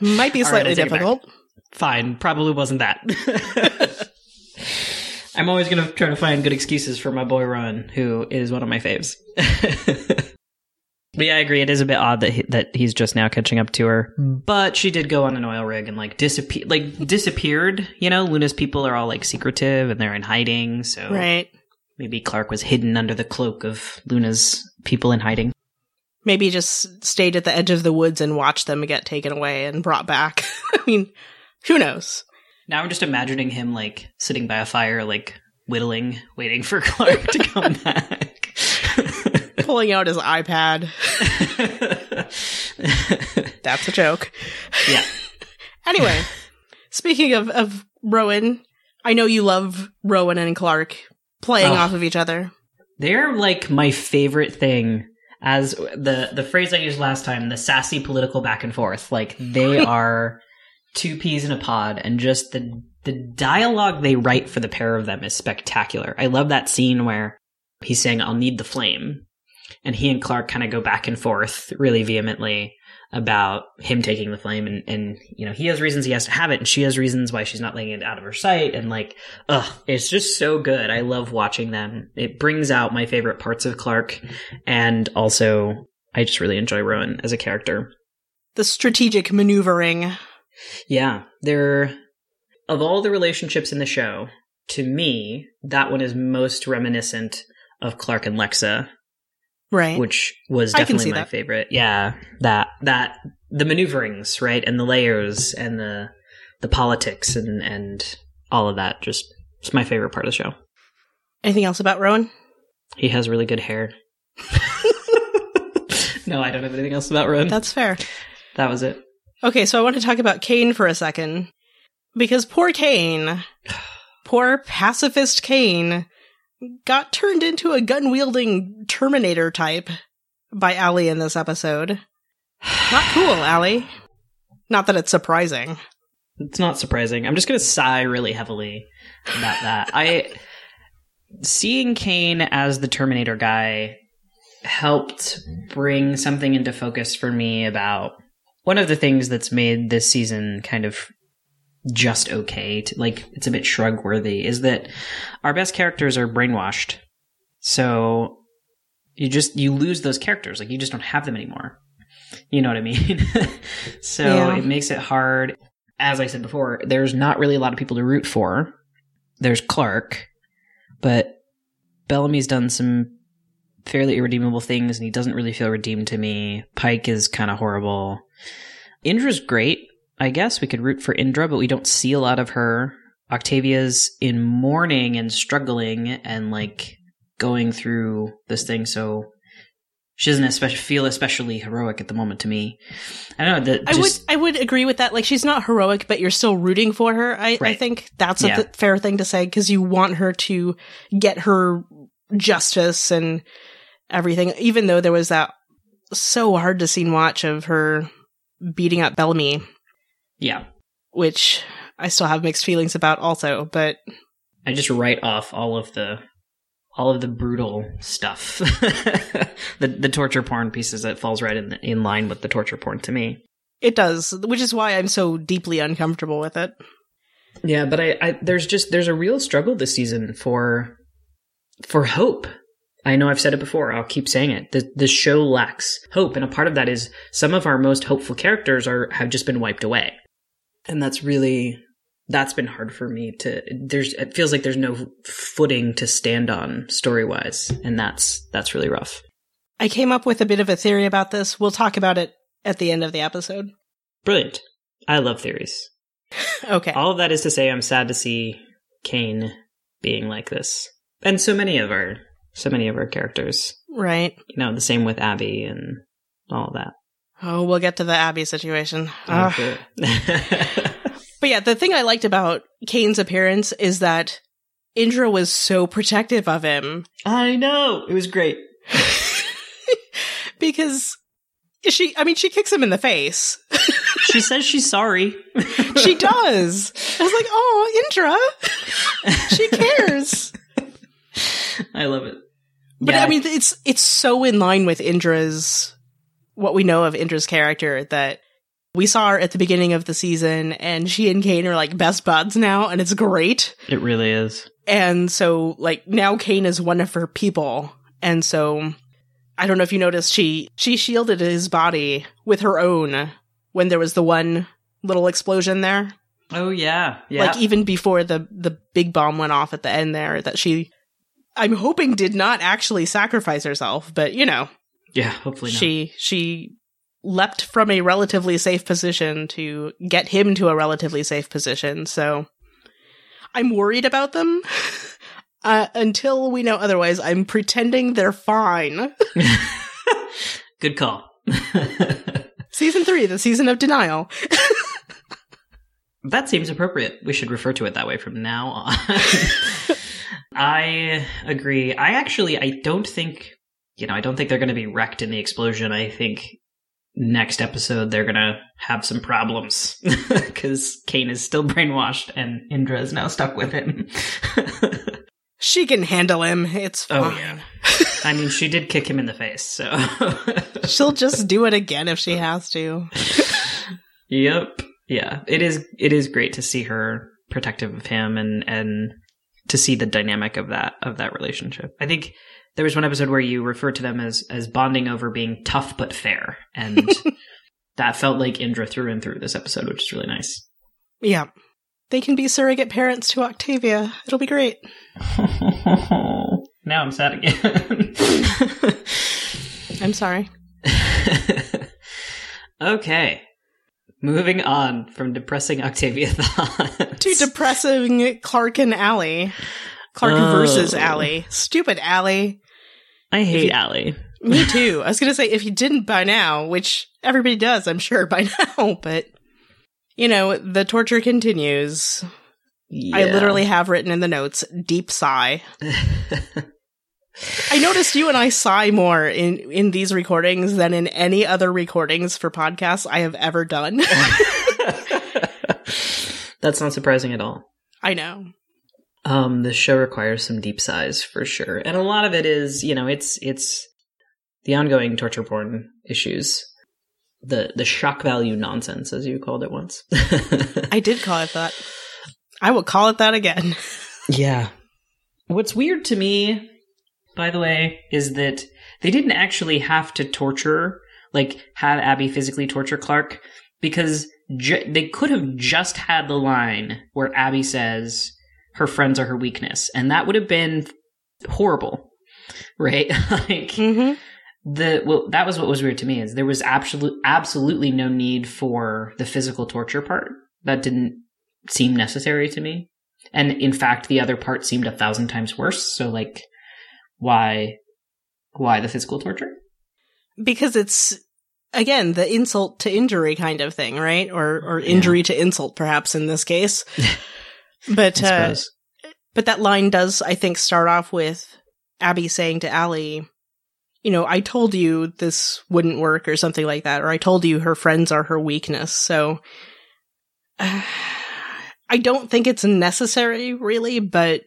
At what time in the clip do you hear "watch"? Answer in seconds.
207.12-207.44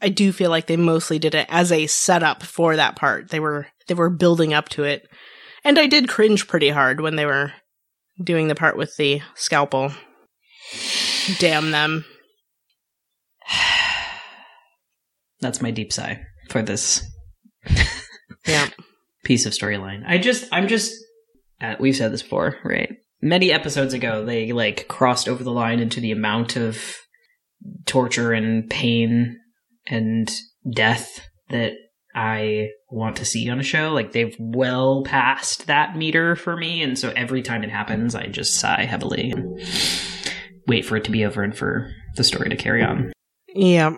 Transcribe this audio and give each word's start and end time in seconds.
I 0.00 0.08
do 0.08 0.32
feel 0.32 0.50
like 0.50 0.66
they 0.66 0.76
mostly 0.76 1.18
did 1.18 1.34
it 1.34 1.46
as 1.50 1.72
a 1.72 1.86
setup 1.86 2.42
for 2.42 2.76
that 2.76 2.96
part. 2.96 3.30
They 3.30 3.40
were 3.40 3.66
they 3.88 3.94
were 3.94 4.10
building 4.10 4.54
up 4.54 4.68
to 4.70 4.84
it. 4.84 5.08
And 5.64 5.78
I 5.78 5.86
did 5.86 6.08
cringe 6.08 6.48
pretty 6.48 6.70
hard 6.70 7.00
when 7.00 7.16
they 7.16 7.26
were 7.26 7.52
doing 8.22 8.48
the 8.48 8.54
part 8.54 8.76
with 8.76 8.96
the 8.96 9.20
scalpel. 9.34 9.92
Damn 11.38 11.70
them. 11.70 12.04
That's 15.40 15.62
my 15.62 15.70
deep 15.70 15.92
sigh 15.92 16.20
for 16.50 16.62
this 16.62 17.02
Yeah. 18.46 18.68
piece 19.24 19.46
of 19.46 19.52
storyline. 19.52 20.02
I 20.06 20.18
just, 20.18 20.48
I'm 20.52 20.68
just, 20.68 20.92
uh, 21.60 21.76
we've 21.78 21.96
said 21.96 22.12
this 22.12 22.22
before, 22.22 22.56
right? 22.64 22.90
Many 23.22 23.52
episodes 23.52 23.92
ago, 23.94 24.24
they 24.24 24.52
like 24.52 24.88
crossed 24.88 25.28
over 25.28 25.44
the 25.44 25.52
line 25.52 25.80
into 25.80 26.00
the 26.00 26.10
amount 26.12 26.56
of 26.56 26.82
torture 27.86 28.32
and 28.32 28.68
pain 28.70 29.38
and 29.86 30.30
death 30.72 31.20
that 31.50 31.72
I 32.14 32.68
want 32.90 33.16
to 33.16 33.24
see 33.24 33.48
on 33.50 33.60
a 33.60 33.62
show. 33.64 33.92
Like 33.92 34.12
they've 34.12 34.34
well 34.38 35.02
passed 35.04 35.66
that 35.66 35.96
meter 35.96 36.34
for 36.34 36.56
me, 36.56 36.82
and 36.82 36.98
so 36.98 37.12
every 37.14 37.42
time 37.42 37.62
it 37.62 37.70
happens, 37.70 38.14
I 38.14 38.26
just 38.26 38.54
sigh 38.54 38.84
heavily 38.84 39.30
and 39.30 39.60
wait 40.66 40.86
for 40.86 40.96
it 40.96 41.04
to 41.04 41.10
be 41.10 41.24
over 41.24 41.42
and 41.42 41.56
for 41.56 41.90
the 42.16 42.24
story 42.24 42.48
to 42.48 42.56
carry 42.56 42.82
on. 42.82 43.12
Yeah. 43.54 43.96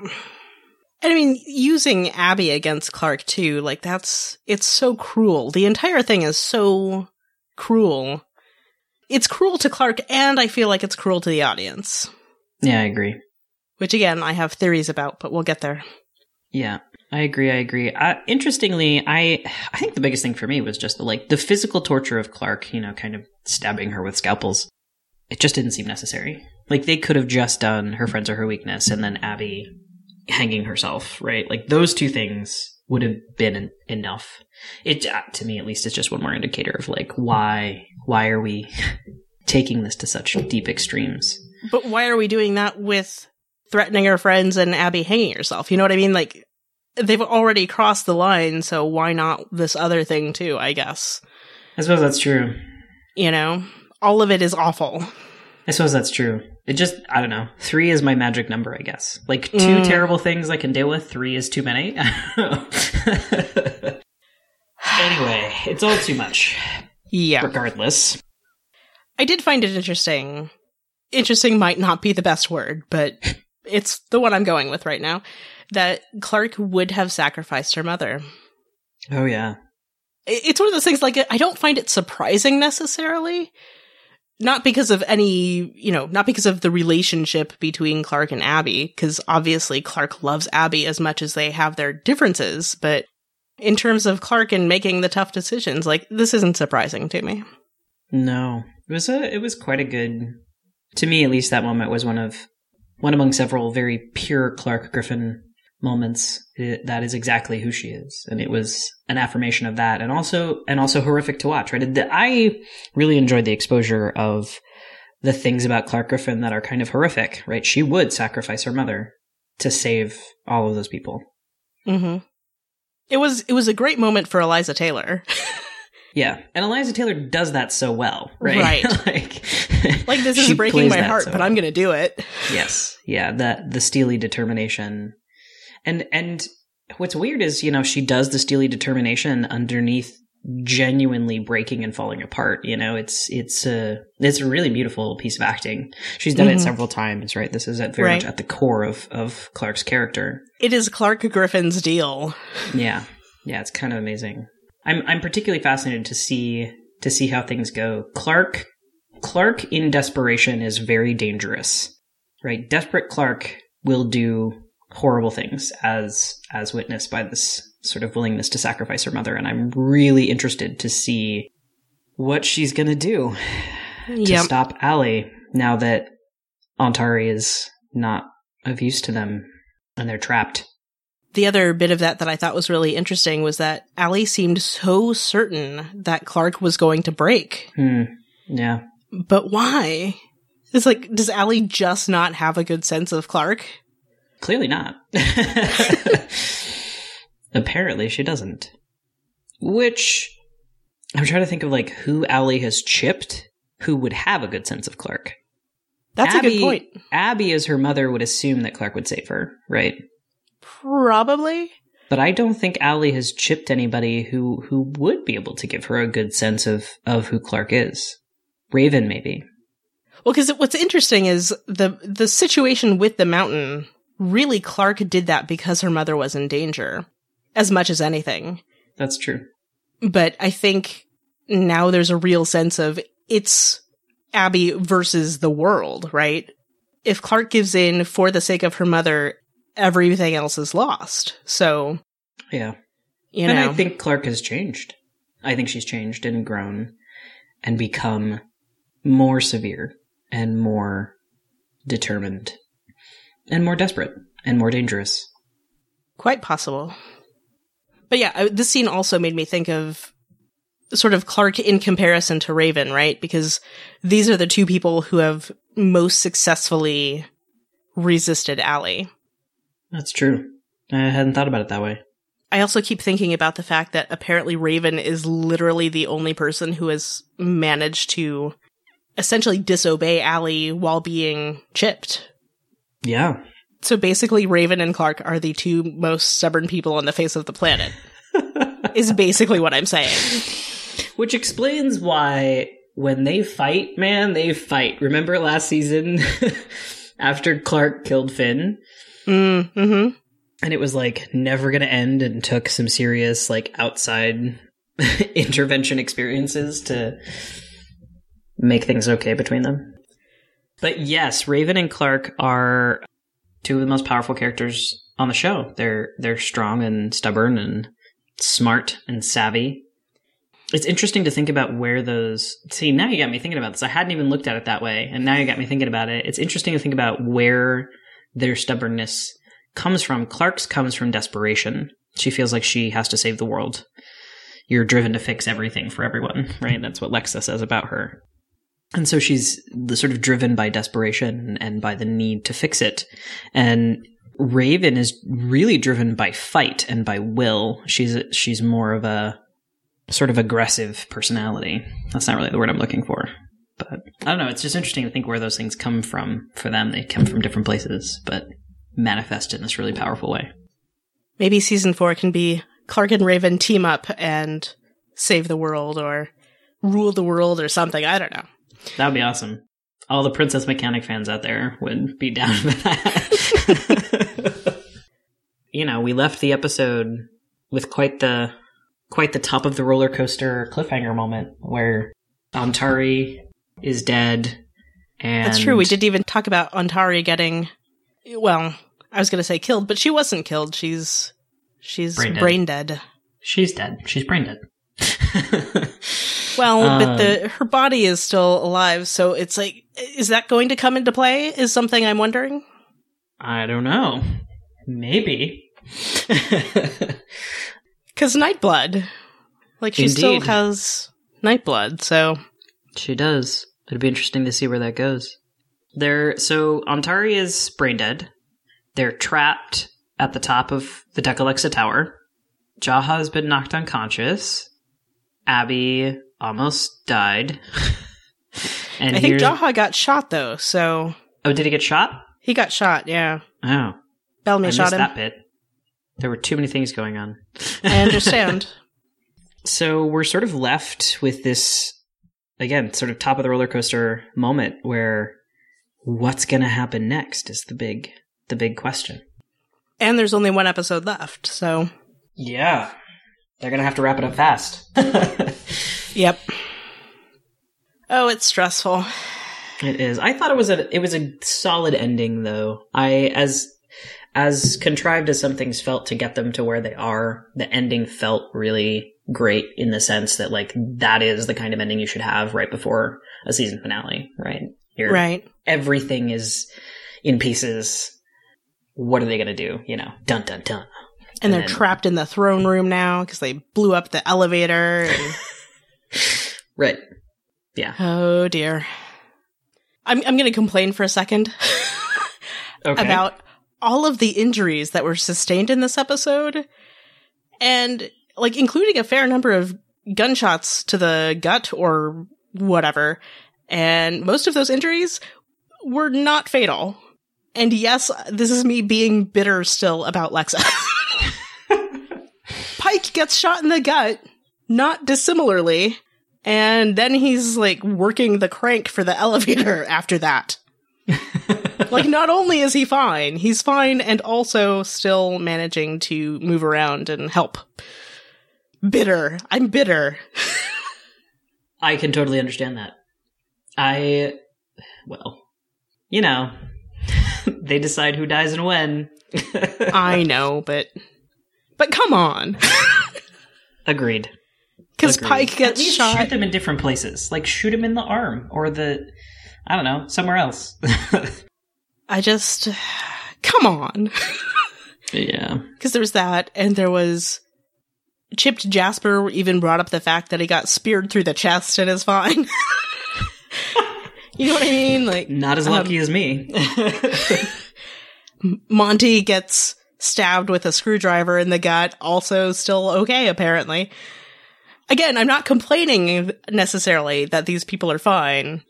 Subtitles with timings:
[1.03, 5.51] And I mean, using Abby against Clarke too, like that's, it's so cruel.
[5.51, 7.09] The entire thing is so
[7.57, 8.25] cruel.
[9.09, 12.09] it's cruel to Clarke and I feel like it's cruel to the audience.
[12.61, 13.21] Yeah, I agree.
[13.79, 15.83] Which again, I have theories about, but we'll get there.
[16.53, 16.79] Yeah,
[17.11, 17.51] I agree.
[17.51, 17.93] I agree.
[17.93, 21.37] Uh, interestingly, I I think the biggest thing for me was just the like the
[21.37, 22.73] physical torture of Clarke.
[22.73, 24.69] You know, kind of stabbing her with scalpels.
[25.31, 26.47] It just didn't seem necessary.
[26.69, 29.67] Like they could have just done her friends are her weakness, and then Abby
[30.29, 31.21] hanging herself.
[31.21, 31.49] Right?
[31.49, 34.43] Like those two things would have been en- enough.
[34.85, 38.29] It uh, to me, at least, is just one more indicator of like why why
[38.29, 38.69] are we
[39.47, 41.39] taking this to such deep extremes.
[41.71, 43.27] But why are we doing that with
[43.71, 45.71] threatening her friends and Abby hanging herself?
[45.71, 46.13] You know what I mean?
[46.13, 46.45] Like,
[46.97, 51.21] they've already crossed the line, so why not this other thing too, I guess?
[51.77, 52.55] I suppose that's true.
[53.17, 53.65] You know?
[54.01, 55.05] All of it is awful.
[55.69, 56.43] I suppose that's true.
[56.67, 57.49] It just, I don't know.
[57.59, 59.19] Three is my magic number, I guess.
[59.27, 59.85] Like two Mm.
[59.87, 61.97] terrible things I can deal with, three is too many.
[65.01, 66.57] anyway, it's all too much.
[67.11, 67.45] Yeah.
[67.45, 68.23] Regardless.
[69.19, 70.51] I did find it interesting.
[71.11, 73.19] Interesting might not be the best word, but
[73.65, 75.23] it's the one I'm going with right now.
[75.73, 78.21] That Clarke would have sacrificed her mother.
[79.11, 79.57] Oh, yeah.
[80.27, 83.51] It's one of those things like I don't find it surprising necessarily.
[84.43, 88.87] Not because of any, you know, not because of the relationship between Clarke and Abby,
[88.87, 93.05] because obviously Clarke loves Abby as much as they have their differences, but
[93.59, 97.45] in terms of Clarke and making the tough decisions, like this isn't surprising to me.
[98.11, 98.65] No.
[98.89, 100.35] It was a, it was quite a good,
[100.97, 102.49] to me at least that moment was one of,
[102.99, 105.45] one among several very pure Clarke Griffin
[105.83, 106.43] moments.
[106.57, 108.27] It, that is exactly who she is.
[108.31, 111.99] And it was an affirmation of that and also, and also horrific to watch, right?
[112.11, 112.61] I
[112.95, 114.61] really enjoyed the exposure of
[115.23, 117.65] the things about Clarke Griffin that are kind of horrific, right?
[117.65, 119.13] She would sacrifice her mother
[119.59, 121.23] to save all of those people.
[121.85, 122.19] hmm
[123.09, 125.23] It was it was a great moment for Eliza Taylor.
[126.15, 126.43] Yeah.
[126.55, 128.59] And Eliza Taylor does that so well, right?
[128.59, 128.85] Right.
[129.07, 131.47] like, like this is breaking my heart, so but well.
[131.47, 132.23] I'm going to do it.
[132.53, 132.99] Yes.
[133.07, 135.15] Yeah, the the steely determination.
[135.85, 136.47] And and
[136.97, 140.17] what's weird is, you know, she does the steely determination underneath
[140.65, 142.97] genuinely breaking and falling apart, you know.
[142.97, 145.93] It's it's a it's a really beautiful piece of acting.
[146.19, 146.57] She's done Mhm.
[146.57, 147.53] it several times, right?
[147.53, 150.43] This is at very much at the core of of Clarke's character.
[150.61, 152.35] It is Clarke Griffin's deal.
[152.75, 153.05] Yeah.
[153.45, 154.47] Yeah, it's kind of amazing.
[154.85, 158.05] I'm I'm particularly fascinated to see to see how things go.
[158.15, 158.67] Clarke
[159.21, 161.97] Clarke in desperation is very dangerous.
[162.45, 162.69] Right?
[162.69, 164.62] Desperate Clarke will do
[164.95, 169.49] horrible things as as witnessed by this sort of willingness to sacrifice her mother and
[169.49, 171.51] I'm really interested to see
[172.17, 173.35] what she's going to do
[174.07, 176.11] to stop Allie now that
[176.81, 178.25] Ontari is not
[178.65, 179.47] of use to them
[179.97, 180.67] and they're trapped.
[181.35, 184.61] The other bit of that that I thought was really interesting was that Allie seemed
[184.61, 187.71] so certain that Clarke was going to break.
[187.75, 188.03] Hmm.
[188.49, 188.83] Yeah.
[189.11, 190.15] But why?
[190.73, 193.65] It's like, does Allie just not have a good sense of Clarke?
[194.43, 194.97] Clearly not.
[197.55, 198.73] Apparently, she doesn't.
[199.61, 200.37] Which
[201.15, 203.49] I'm trying to think of like who Allie has chipped
[203.83, 205.35] who would have a good sense of Clarke.
[206.15, 206.87] That's a Abby, good point.
[207.11, 209.95] Abby, as her mother, would assume that Clarke would save her, right?
[210.61, 211.71] Probably.
[212.09, 215.87] But I don't think Allie has chipped anybody who who would be able to give
[215.87, 218.19] her a good sense of of who Clarke is.
[218.73, 219.45] Raven, maybe.
[220.25, 223.87] Well, because what's interesting is the the situation with the mountain.
[224.23, 227.05] Really, Clarke did that because her mother was in danger,
[227.57, 228.61] as much as anything.
[228.97, 229.47] That's true.
[230.01, 231.07] But I think
[231.49, 233.81] now there's a real sense of it's
[234.33, 236.49] Abby versus the world, right?
[237.05, 239.35] If Clarke gives in for the sake of her mother,
[239.77, 241.39] everything else is lost.
[241.45, 241.99] So,
[242.53, 242.75] Yeah.
[243.33, 244.95] you and know, I think Clarke has changed.
[245.43, 246.95] I think she's changed and grown
[247.65, 248.41] and become
[249.03, 249.95] more severe
[250.31, 251.15] and more
[251.87, 252.55] determined
[253.51, 255.29] and more desperate and more dangerous.
[256.17, 256.95] quite possible.
[258.09, 260.13] But yeah, I, this scene also made me think of
[260.95, 263.21] sort of Clarke in comparison to Raven, right?
[263.21, 263.61] Because
[264.03, 267.25] these are the two people who have most successfully
[267.97, 269.09] resisted Allie.
[269.91, 270.51] That's true.
[270.93, 272.03] I hadn't thought about it that way.
[272.51, 276.75] I also keep thinking about the fact that apparently Raven is literally the only person
[276.75, 278.55] who has managed to
[279.17, 282.32] essentially disobey Allie while being chipped.
[283.03, 283.43] Yeah.
[283.83, 287.47] So basically, Raven and Clarke are the two most stubborn people on the face of
[287.47, 287.93] the planet,
[288.95, 290.17] is basically what I'm saying.
[291.17, 295.01] Which explains why when they fight, man, they fight.
[295.01, 296.21] Remember last season
[297.19, 298.79] after Clarke killed Finn?
[299.27, 300.09] Mm hmm.
[300.65, 304.59] and it was like never gonna end and took some serious like outside
[305.37, 307.19] intervention experiences to
[308.59, 309.92] make things okay between them.
[310.83, 313.03] But yes, Raven and Clarke are
[313.63, 315.73] two of the most powerful characters on the show.
[315.77, 317.89] They're they're strong and stubborn and
[318.41, 319.85] smart and savvy.
[320.73, 323.85] It's interesting to think about where those see now you got me thinking about this.
[323.85, 326.09] I hadn't even looked at it that way, and now you got me thinking about
[326.09, 326.27] it.
[326.27, 327.89] It's interesting to think about where
[328.35, 329.33] their stubbornness
[329.77, 330.27] comes from.
[330.27, 331.91] Clarke's comes from desperation.
[332.17, 333.85] She feels like she has to save the world.
[334.67, 336.83] You're driven to fix everything for everyone, right?
[336.83, 338.23] That's what Lexa says about her.
[338.95, 342.83] And so she's the sort of driven by desperation and by the need to fix
[342.83, 343.07] it.
[343.55, 344.07] And
[344.39, 347.83] Raven is really driven by fight and by will.
[347.87, 349.39] She's she's more of a
[350.11, 351.85] sort of aggressive personality.
[352.13, 353.29] That's not really the word I'm looking for.
[353.79, 356.69] But I don't know, it's just interesting to think where those things come from for
[356.71, 356.93] them.
[356.93, 358.47] They come from different places, but
[358.95, 360.51] manifest in this really powerful way.
[361.39, 364.75] Maybe season 4 can be Clarke and Raven team up and
[365.15, 366.29] save the world or
[366.83, 368.05] rule the world or something.
[368.05, 368.45] I don't know.
[368.97, 369.63] That would be awesome.
[370.09, 373.23] All the Princess Mechanic fans out there would be down for that.
[375.73, 377.29] you know, we left the episode
[377.71, 378.53] with quite the
[379.11, 382.13] quite the top of the roller coaster cliffhanger moment where
[382.55, 383.45] Ontari
[383.83, 384.59] is dead.
[385.21, 385.77] And That's true.
[385.77, 387.69] We didn't even talk about Ontari getting
[388.37, 388.75] well,
[389.11, 390.75] I was going to say killed, but she wasn't killed.
[390.75, 391.33] She's
[391.81, 392.87] she's Brain brain dead.
[392.89, 393.01] dead.
[393.41, 393.99] She's dead.
[394.07, 394.59] She's brain dead.
[396.59, 399.85] Well, Um, but the her body is still alive, so it's like
[400.17, 401.47] is that going to come into play?
[401.49, 402.65] Is something I'm wondering.
[403.41, 404.23] I don't know.
[404.87, 405.71] Maybe.
[408.17, 409.05] Cuz Nightblood.
[409.81, 410.47] Like she still Indeed.
[410.47, 411.11] has
[411.43, 412.37] Nightblood, so
[412.97, 413.67] She does.
[413.89, 415.37] It'd be interesting to see where that goes.
[415.95, 418.31] They're so Ontari is brain dead.
[418.95, 419.89] They're trapped
[420.19, 422.19] at the top of the Decalexa Tower.
[422.81, 424.69] Jaha has been knocked unconscious.
[425.47, 427.59] Abby almost died.
[429.01, 432.25] and I think Jaha got shot though, so Oh, did he get shot?
[432.41, 433.41] he got shot, yeah.
[433.63, 433.95] Oh,
[434.45, 434.99] Bellamy I shot him.
[434.99, 435.35] that bit.
[436.19, 437.37] There were too many things going on.
[437.85, 438.67] I understand.
[439.65, 441.93] so we're sort of left with this
[442.59, 445.37] again sort of top of the roller coaster moment where
[446.05, 448.11] what's going to happen next is the big
[448.49, 449.23] the big question
[450.01, 451.89] and there's only one episode left, so
[452.35, 452.91] yeah
[453.61, 454.91] they're going to have to wrap it up fast
[456.15, 456.39] yep.
[458.11, 459.05] Oh, it's stressful.
[459.83, 463.69] it is i thought it was a it was a solid ending though i as
[464.35, 468.07] as contrived as some things felt to get them to where they are the ending
[468.07, 472.07] felt really great in the sense that like that is the kind of ending you
[472.07, 474.63] should have right before a season finale right
[474.97, 475.47] You're, Right.
[475.67, 476.71] everything is
[477.25, 478.11] in pieces.
[478.95, 479.79] What are they going to do?
[479.87, 480.85] You know, dun dun dun.
[481.41, 485.07] And they're then- trapped in the throne room now because they blew up the elevator.
[485.09, 485.35] And,
[486.77, 486.99] Right.
[487.77, 487.95] Yeah.
[487.99, 488.87] oh dear.
[490.07, 491.55] I'm I'm going to complain for a second
[492.87, 493.03] Okay.
[493.03, 493.41] about
[493.81, 496.67] all of the injuries that were sustained in this episode,
[497.61, 499.79] and like including a fair number of
[500.15, 503.21] gunshots to the gut or whatever.
[503.69, 505.21] And most of those injuries
[505.85, 506.97] were not fatal.
[507.55, 510.63] And yes, this is me being bitter still about Lexa.
[512.79, 514.21] Pike gets shot in the gut,
[514.77, 515.99] not dissimilarly,
[516.45, 520.59] and then he's like working the crank for the elevator after that.
[521.91, 527.09] like, not only is he fine, he's fine and also still managing to move around
[527.09, 527.59] and help.
[528.89, 529.39] Bitter.
[529.51, 530.19] I'm bitter.
[531.81, 532.93] I can totally understand that.
[533.77, 534.35] I,
[535.07, 535.43] well,
[536.09, 536.53] you know,
[537.47, 539.11] they decide who dies and when.
[539.93, 540.89] I know, but
[541.79, 542.57] but come on,
[543.87, 544.31] Agreed.
[545.03, 545.29] Because Agreed.
[545.29, 546.17] Pike At gets least shot.
[546.17, 547.33] Shoot them in different places.
[547.33, 549.11] Like shoot him in the arm or the,
[549.67, 550.77] I don't know, somewhere else.
[552.09, 552.69] I just
[553.43, 554.11] come on,
[555.13, 555.57] yeah.
[555.75, 557.41] because there was that, and there was
[558.37, 559.29] Chipped Jasper.
[559.31, 562.47] Even brought up the fact that he got speared through the chest and is fine.
[564.37, 565.07] you know what I mean?
[565.07, 566.49] Like Not as Um, lucky as me.
[568.69, 573.91] Monty gets stabbed with a screwdriver in the gut, also still okay, apparently.
[574.89, 578.63] Again, I'm not complaining necessarily that these people are fine.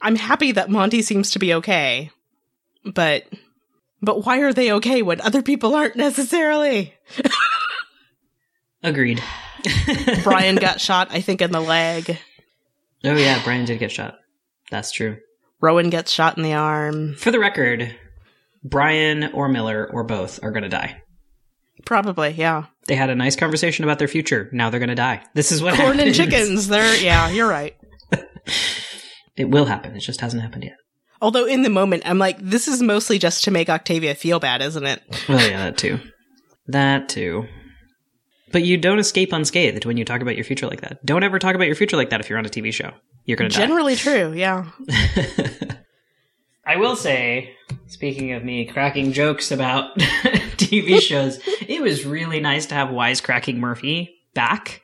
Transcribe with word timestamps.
I'm 0.00 0.16
happy 0.16 0.52
that 0.52 0.70
Monty 0.70 1.02
seems 1.02 1.32
to 1.32 1.38
be 1.38 1.54
okay. 1.54 2.10
But, 2.84 3.24
but 4.00 4.24
why 4.24 4.40
are 4.40 4.52
they 4.52 4.72
okay 4.72 5.02
when 5.02 5.20
other 5.20 5.42
people 5.42 5.74
aren't 5.74 5.96
necessarily? 5.96 6.94
Agreed. 8.82 9.22
Bryan 10.22 10.56
got 10.56 10.80
shot, 10.80 11.08
I 11.10 11.20
think, 11.20 11.42
in 11.42 11.50
the 11.50 11.60
leg. 11.60 12.18
Oh 13.04 13.16
yeah, 13.16 13.42
Bryan 13.42 13.64
did 13.64 13.78
get 13.78 13.90
shot. 13.90 14.18
That's 14.70 14.92
true. 14.92 15.18
Roan 15.60 15.90
gets 15.90 16.12
shot 16.12 16.36
in 16.36 16.42
the 16.42 16.54
arm. 16.54 17.14
For 17.16 17.30
the 17.30 17.38
record, 17.38 17.94
Bryan 18.62 19.32
or 19.32 19.48
Miller 19.48 19.88
or 19.92 20.04
both 20.04 20.42
are 20.42 20.50
going 20.50 20.64
to 20.64 20.68
die. 20.68 21.02
Probably, 21.84 22.30
yeah. 22.30 22.64
They 22.86 22.94
had 22.94 23.10
a 23.10 23.14
nice 23.14 23.36
conversation 23.36 23.84
about 23.84 23.98
their 23.98 24.08
future. 24.08 24.48
Now 24.52 24.70
they're 24.70 24.80
going 24.80 24.88
to 24.88 24.94
die. 24.94 25.22
This 25.34 25.52
is 25.52 25.62
what 25.62 25.76
Corn 25.76 26.00
and 26.00 26.14
chickens, 26.14 26.68
they're, 26.68 26.96
yeah, 26.96 27.30
you're 27.30 27.48
right. 27.48 27.76
It 29.36 29.50
will 29.50 29.66
happen. 29.66 29.94
It 29.94 30.00
just 30.00 30.20
hasn't 30.20 30.42
happened 30.42 30.64
yet. 30.64 30.78
Although 31.20 31.46
in 31.46 31.62
the 31.62 31.70
moment, 31.70 32.04
I'm 32.06 32.18
like, 32.18 32.38
this 32.40 32.68
is 32.68 32.82
mostly 32.82 33.18
just 33.18 33.44
to 33.44 33.50
make 33.50 33.68
Octavia 33.68 34.14
feel 34.14 34.40
bad, 34.40 34.62
isn't 34.62 34.84
it? 34.84 35.02
Well, 35.28 35.46
yeah, 35.46 35.58
that 35.58 35.78
too. 35.78 36.00
That 36.68 37.08
too. 37.08 37.46
But 38.52 38.62
you 38.62 38.76
don't 38.76 38.98
escape 38.98 39.32
unscathed 39.32 39.84
when 39.84 39.96
you 39.96 40.04
talk 40.04 40.20
about 40.20 40.36
your 40.36 40.44
future 40.44 40.66
like 40.66 40.80
that. 40.82 41.04
Don't 41.04 41.22
ever 41.22 41.38
talk 41.38 41.54
about 41.54 41.66
your 41.66 41.76
future 41.76 41.96
like 41.96 42.10
that 42.10 42.20
if 42.20 42.30
you're 42.30 42.38
on 42.38 42.46
a 42.46 42.50
TV 42.50 42.72
show. 42.72 42.92
You're 43.24 43.36
going 43.36 43.50
to 43.50 43.54
die. 43.54 43.62
Generally 43.62 43.96
true, 43.96 44.32
yeah. 44.32 44.70
I 46.66 46.76
will 46.76 46.96
say, 46.96 47.54
speaking 47.86 48.32
of 48.32 48.44
me 48.44 48.66
cracking 48.66 49.12
jokes 49.12 49.50
about 49.50 49.96
TV 49.98 51.00
shows, 51.00 51.38
it 51.66 51.80
was 51.80 52.04
really 52.04 52.40
nice 52.40 52.66
to 52.66 52.74
have 52.74 52.88
wisecracking 52.88 53.56
Murphy 53.56 54.14
back, 54.34 54.82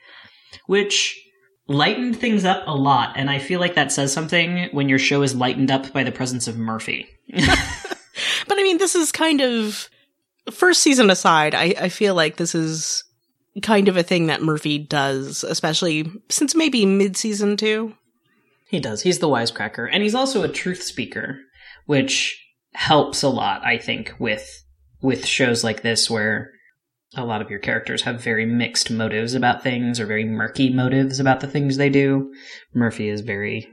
which 0.67 1.19
lightened 1.67 2.17
things 2.17 2.45
up 2.45 2.63
a 2.67 2.75
lot. 2.75 3.15
And 3.17 3.31
I 3.31 3.39
feel 3.39 3.61
like 3.61 3.75
that 3.75 3.93
says 3.93 4.13
something 4.13 4.69
when 4.73 4.89
your 4.89 4.99
show 4.99 5.23
is 5.23 5.35
lightened 5.35 5.71
up 5.71 5.93
by 5.93 6.05
the 6.05 6.13
presence 6.13 6.49
of 6.49 6.57
Murphy. 6.57 7.09
But 8.47 8.59
I 8.59 8.63
mean, 8.63 8.79
this 8.79 8.95
is 8.95 9.13
kind 9.13 9.41
of 9.41 9.89
first 10.51 10.83
season 10.83 11.11
aside. 11.11 11.55
I, 11.55 11.75
I 11.81 11.89
feel 11.89 12.15
like 12.15 12.37
this 12.37 12.55
is 12.55 13.05
kind 13.63 13.89
of 13.89 13.97
a 13.97 14.03
thing 14.03 14.27
that 14.27 14.43
Murphy 14.43 14.79
does, 14.79 15.45
especially 15.45 16.11
since 16.29 16.55
maybe 16.55 16.87
mid 16.87 17.17
season 17.17 17.57
two. 17.57 17.95
He 18.69 18.81
does. 18.81 19.03
He's 19.03 19.19
the 19.19 19.29
wisecracker. 19.29 19.89
And 19.91 20.03
he's 20.03 20.15
also 20.15 20.43
a 20.43 20.49
truth 20.49 20.83
speaker, 20.83 21.41
which 21.87 22.39
helps 22.75 23.23
a 23.23 23.29
lot, 23.29 23.65
I 23.65 23.79
think, 23.79 24.15
with 24.19 24.49
with 25.01 25.27
shows 25.27 25.65
like 25.65 25.83
this 25.83 26.09
where 26.09 26.51
a 27.15 27.25
lot 27.25 27.43
of 27.43 27.51
your 27.51 27.59
characters 27.59 28.03
have 28.03 28.23
very 28.23 28.47
mixed 28.47 28.91
motives 28.91 29.35
about 29.35 29.63
things 29.63 29.99
or 30.01 30.07
very 30.07 30.25
murky 30.25 30.73
motives 30.73 31.21
about 31.21 31.41
the 31.41 31.49
things 31.49 31.77
they 31.77 31.91
do. 31.91 32.33
Murphy 32.75 33.09
is 33.09 33.21
very 33.21 33.69